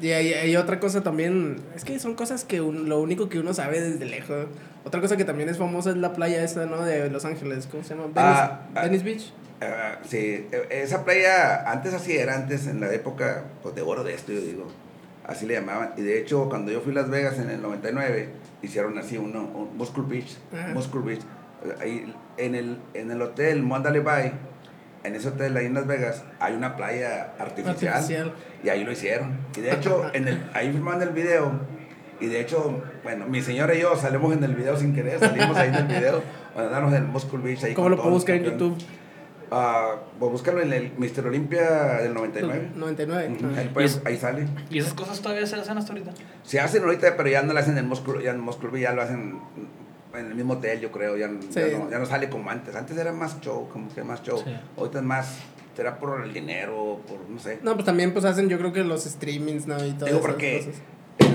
[0.01, 1.57] Y hay, hay otra cosa también.
[1.77, 4.47] Es que son cosas que un- lo único que uno sabe desde lejos.
[4.85, 6.83] Otra cosa que también es famosa es la playa esa, ¿no?
[6.85, 7.67] De Los Ángeles.
[7.71, 8.05] ¿Cómo se llama?
[8.07, 8.83] Venice, Ah, ah.
[8.83, 9.33] Venice Beach.
[9.63, 14.05] Ah, sí, e- esa playa antes así era, antes en la época pues, de oro
[14.05, 14.67] de esto, yo digo.
[15.27, 15.93] Así le llamaban.
[15.97, 18.29] Y de hecho, cuando yo fui a Las Vegas en el 99,
[18.63, 20.37] hicieron así uno, un Muscle Beach.
[20.53, 20.75] Ajá.
[20.75, 21.21] Muscle Beach.
[21.81, 24.33] Ahí en el, en el hotel Mondale Bay,
[25.03, 27.95] en ese hotel ahí en Las Vegas, hay una playa artificial.
[27.95, 28.33] Artificial.
[28.63, 29.39] Y ahí lo hicieron.
[29.57, 31.53] Y de hecho, en el, ahí filmaron el video.
[32.25, 35.57] Y de hecho, bueno, mi señora y yo salimos en el video sin querer, salimos
[35.57, 36.23] ahí en el video.
[36.57, 38.45] Andamos en el Muscle Beach ahí ¿Cómo lo puedo buscar en.
[38.45, 38.77] YouTube?
[39.51, 41.27] Ah, pues búscalo en el Mr.
[41.27, 42.71] Olympia del 99.
[42.75, 43.29] 99.
[43.37, 43.59] Ujú, Ah.
[43.61, 44.47] ahí, puedes- Y es- ahí sale.
[44.71, 46.13] ¿Y esas cosas todavía se hacen hasta ahorita?
[46.43, 48.85] Se hacen ahorita, pero ya no lo hacen en el Muscle, ya en Muscle Beach,
[48.85, 49.39] ya lo hacen
[50.15, 51.17] en el mismo hotel, yo creo.
[51.17, 51.75] Ya, ya Sí.
[51.79, 52.75] no, ya no sale como antes.
[52.75, 54.39] Antes era más show, como que más show.
[54.45, 54.57] Sí.
[54.79, 55.39] Ahorita es más,
[55.77, 57.59] será por el dinero, por no sé.
[57.63, 59.77] No, pues también pues hacen yo creo que los streamings, ¿no?
[59.85, 60.83] Y todo Digo, esas porque cosas.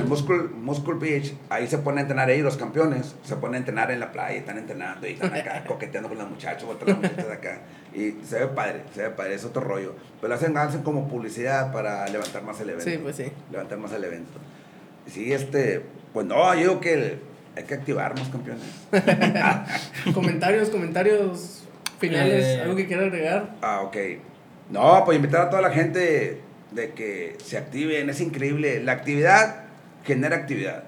[0.09, 3.91] Muscle, Muscle Beach, ahí se ponen a entrenar ahí los campeones, se ponen a entrenar
[3.91, 7.27] en la playa, están entrenando y están acá coqueteando con los muchachos, con las muchachas
[7.27, 7.61] de acá.
[7.93, 9.95] Y se ve padre, se ve padre, es otro rollo.
[10.19, 12.89] Pero hacen, hacen como publicidad para levantar más el evento.
[12.89, 13.31] Sí, pues sí.
[13.51, 14.39] Levantar más el evento.
[15.07, 15.81] Sí, este,
[16.13, 17.17] pues no, yo digo que
[17.55, 18.63] hay que activarnos, campeones.
[20.13, 21.63] comentarios, comentarios
[21.99, 22.61] finales, Eh.
[22.61, 23.55] algo que quiera agregar.
[23.61, 23.97] Ah, ok.
[24.69, 26.41] No, pues invitar a toda la gente
[26.71, 28.83] de que se activen, es increíble.
[28.83, 29.63] La actividad
[30.09, 30.85] genera actividad.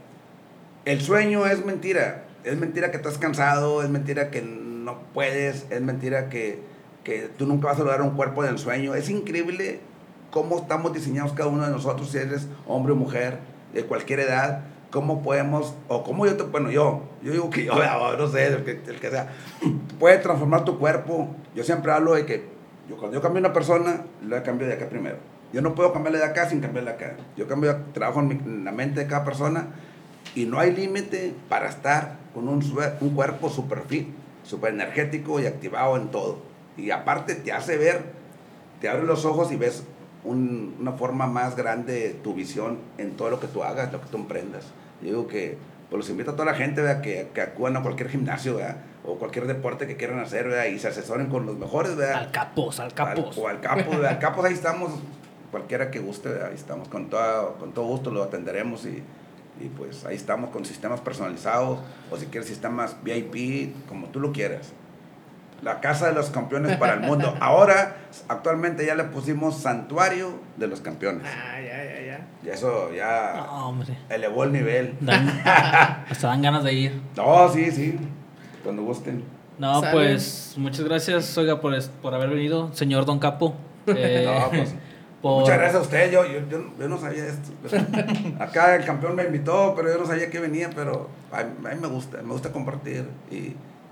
[0.83, 2.25] El sueño es mentira.
[2.43, 6.59] Es mentira que estás cansado, es mentira que no puedes, es mentira que,
[7.03, 8.95] que tú nunca vas a lograr un cuerpo del sueño.
[8.95, 9.79] Es increíble
[10.31, 13.37] cómo estamos diseñados cada uno de nosotros, si eres hombre o mujer,
[13.73, 17.73] de cualquier edad, cómo podemos, o cómo yo te, bueno, yo, yo digo que yo,
[18.17, 19.29] no sé, el que, el sea,
[19.99, 21.29] puede transformar tu cuerpo.
[21.53, 22.49] Yo siempre hablo de que
[22.97, 25.17] cuando yo cambio una persona, la cambio de acá primero.
[25.53, 27.15] Yo no puedo cambiarle de acá sin cambiarle de acá.
[27.37, 29.67] Yo cambio, trabajo en, mi- en la mente de cada persona
[30.35, 32.63] y no hay límite para estar con un,
[33.01, 34.07] un cuerpo super fit,
[34.43, 36.39] super energético y activado en todo.
[36.77, 38.01] Y aparte te hace ver,
[38.79, 39.83] te abre los ojos y ves
[40.23, 43.99] un- una forma más grande de tu visión en todo lo que tú hagas, lo
[43.99, 44.65] que tú emprendas.
[45.01, 45.57] Yo digo que
[45.89, 47.01] pues los invito a toda la gente ¿verdad?
[47.01, 48.77] que, que acudan a cualquier gimnasio ¿verdad?
[49.03, 50.65] o cualquier deporte que quieran hacer ¿verdad?
[50.67, 51.97] y se asesoren con los mejores.
[51.97, 52.15] ¿verdad?
[52.19, 53.37] Al capos, al capos.
[53.37, 54.91] Al, o al Capos, al Capos ahí estamos,
[55.51, 59.03] cualquiera que guste, ahí estamos, con, toda, con todo gusto lo atenderemos y,
[59.63, 61.79] y pues ahí estamos con sistemas personalizados
[62.09, 64.71] o si quieres sistemas VIP, como tú lo quieras.
[65.61, 67.35] La casa de los campeones para el mundo.
[67.39, 67.97] Ahora,
[68.27, 71.21] actualmente ya le pusimos santuario de los campeones.
[71.27, 72.27] Ah, ya, ya, ya.
[72.43, 73.95] Y eso ya No, hombre.
[74.09, 74.95] elevó el nivel.
[75.01, 75.27] Dan-
[76.09, 77.01] hasta dan ganas de ir.
[77.15, 77.99] No, sí, sí,
[78.63, 79.23] cuando gusten.
[79.59, 79.91] No, Sale.
[79.93, 83.53] pues muchas gracias, oiga, por, por haber venido, señor Don Capo.
[83.87, 84.75] Eh, No, pues,
[85.21, 87.51] por- Muchas gracias a usted, yo, yo, yo, yo no sabía esto.
[88.39, 91.75] Acá el campeón me invitó, pero yo no sabía que venía, pero a mí, a
[91.75, 93.35] mí me gusta, me gusta compartir y,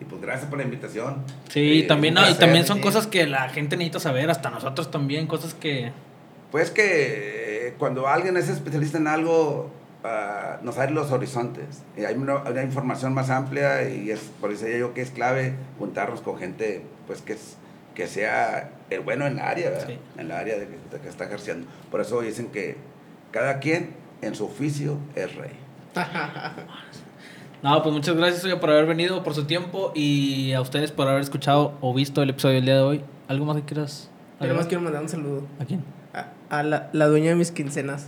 [0.02, 1.24] y pues gracias por la invitación.
[1.50, 2.84] Sí, Eh, también, no, y también son sí.
[2.84, 5.92] cosas que la gente necesita saber, hasta nosotros también, cosas que...
[6.52, 9.70] Pues que eh, cuando alguien es especialista en algo,
[10.04, 11.84] ah, nos abre los horizontes.
[11.96, 15.54] Y hay una, una información más amplia y es por eso yo que es clave
[15.78, 17.56] juntarnos con gente pues que, es,
[18.00, 19.88] que sea el bueno en la área, ¿verdad?
[19.88, 19.98] Sí.
[20.18, 21.68] en la área de, que- de que está ejerciendo.
[21.92, 22.78] Por eso dicen que
[23.32, 25.52] cada quien en su oficio es rey.
[27.62, 31.10] No, pues muchas gracias, oiga, por haber venido, por su tiempo y a ustedes por
[31.10, 33.02] haber escuchado o visto el episodio del día de hoy.
[33.28, 34.10] ¿Algo más que quieras?
[34.40, 34.68] Yo agregar?
[34.70, 35.84] quiero mandar un saludo ¿A quién?
[36.14, 36.28] a,
[36.58, 38.08] a la, la dueña de mis quincenas.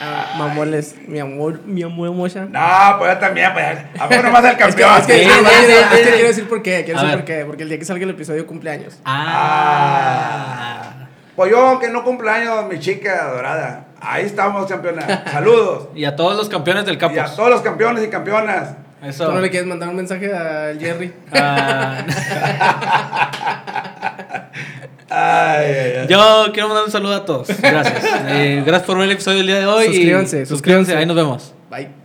[0.00, 2.46] A Mamoles, mi amor, mi amor mocha.
[2.50, 3.66] No, pues yo también, pues
[4.00, 5.00] a poco nomás el Es que, campeón.
[5.00, 6.10] es que, Sí, ah, sí, es que- sí, es que sí.
[6.12, 8.46] quiero decir por qué, quiero decir por qué, porque el día que salga el episodio
[8.46, 8.98] cumpleaños.
[9.04, 10.90] Ah.
[11.36, 13.86] Pues yo, aunque no cumpleaños, mi chica dorada.
[14.00, 15.24] Ahí estamos, campeona.
[15.32, 15.88] Saludos.
[15.94, 18.74] Y a todos los campeones del Y a todos los campeones y campeonas.
[19.02, 19.26] Eso.
[19.26, 21.12] ¿Tú no le quieres mandar un mensaje al Jerry?
[21.32, 22.04] Ah,
[25.10, 26.06] Ay, ay, ay.
[26.08, 27.48] yo quiero mandar un saludo a todos.
[27.60, 28.04] Gracias.
[28.26, 29.84] Eh, gracias por ver el episodio del día de hoy.
[29.86, 30.96] y Suscríbanse, suscríbanse.
[30.96, 31.54] Ahí nos vemos.
[31.70, 32.03] Bye.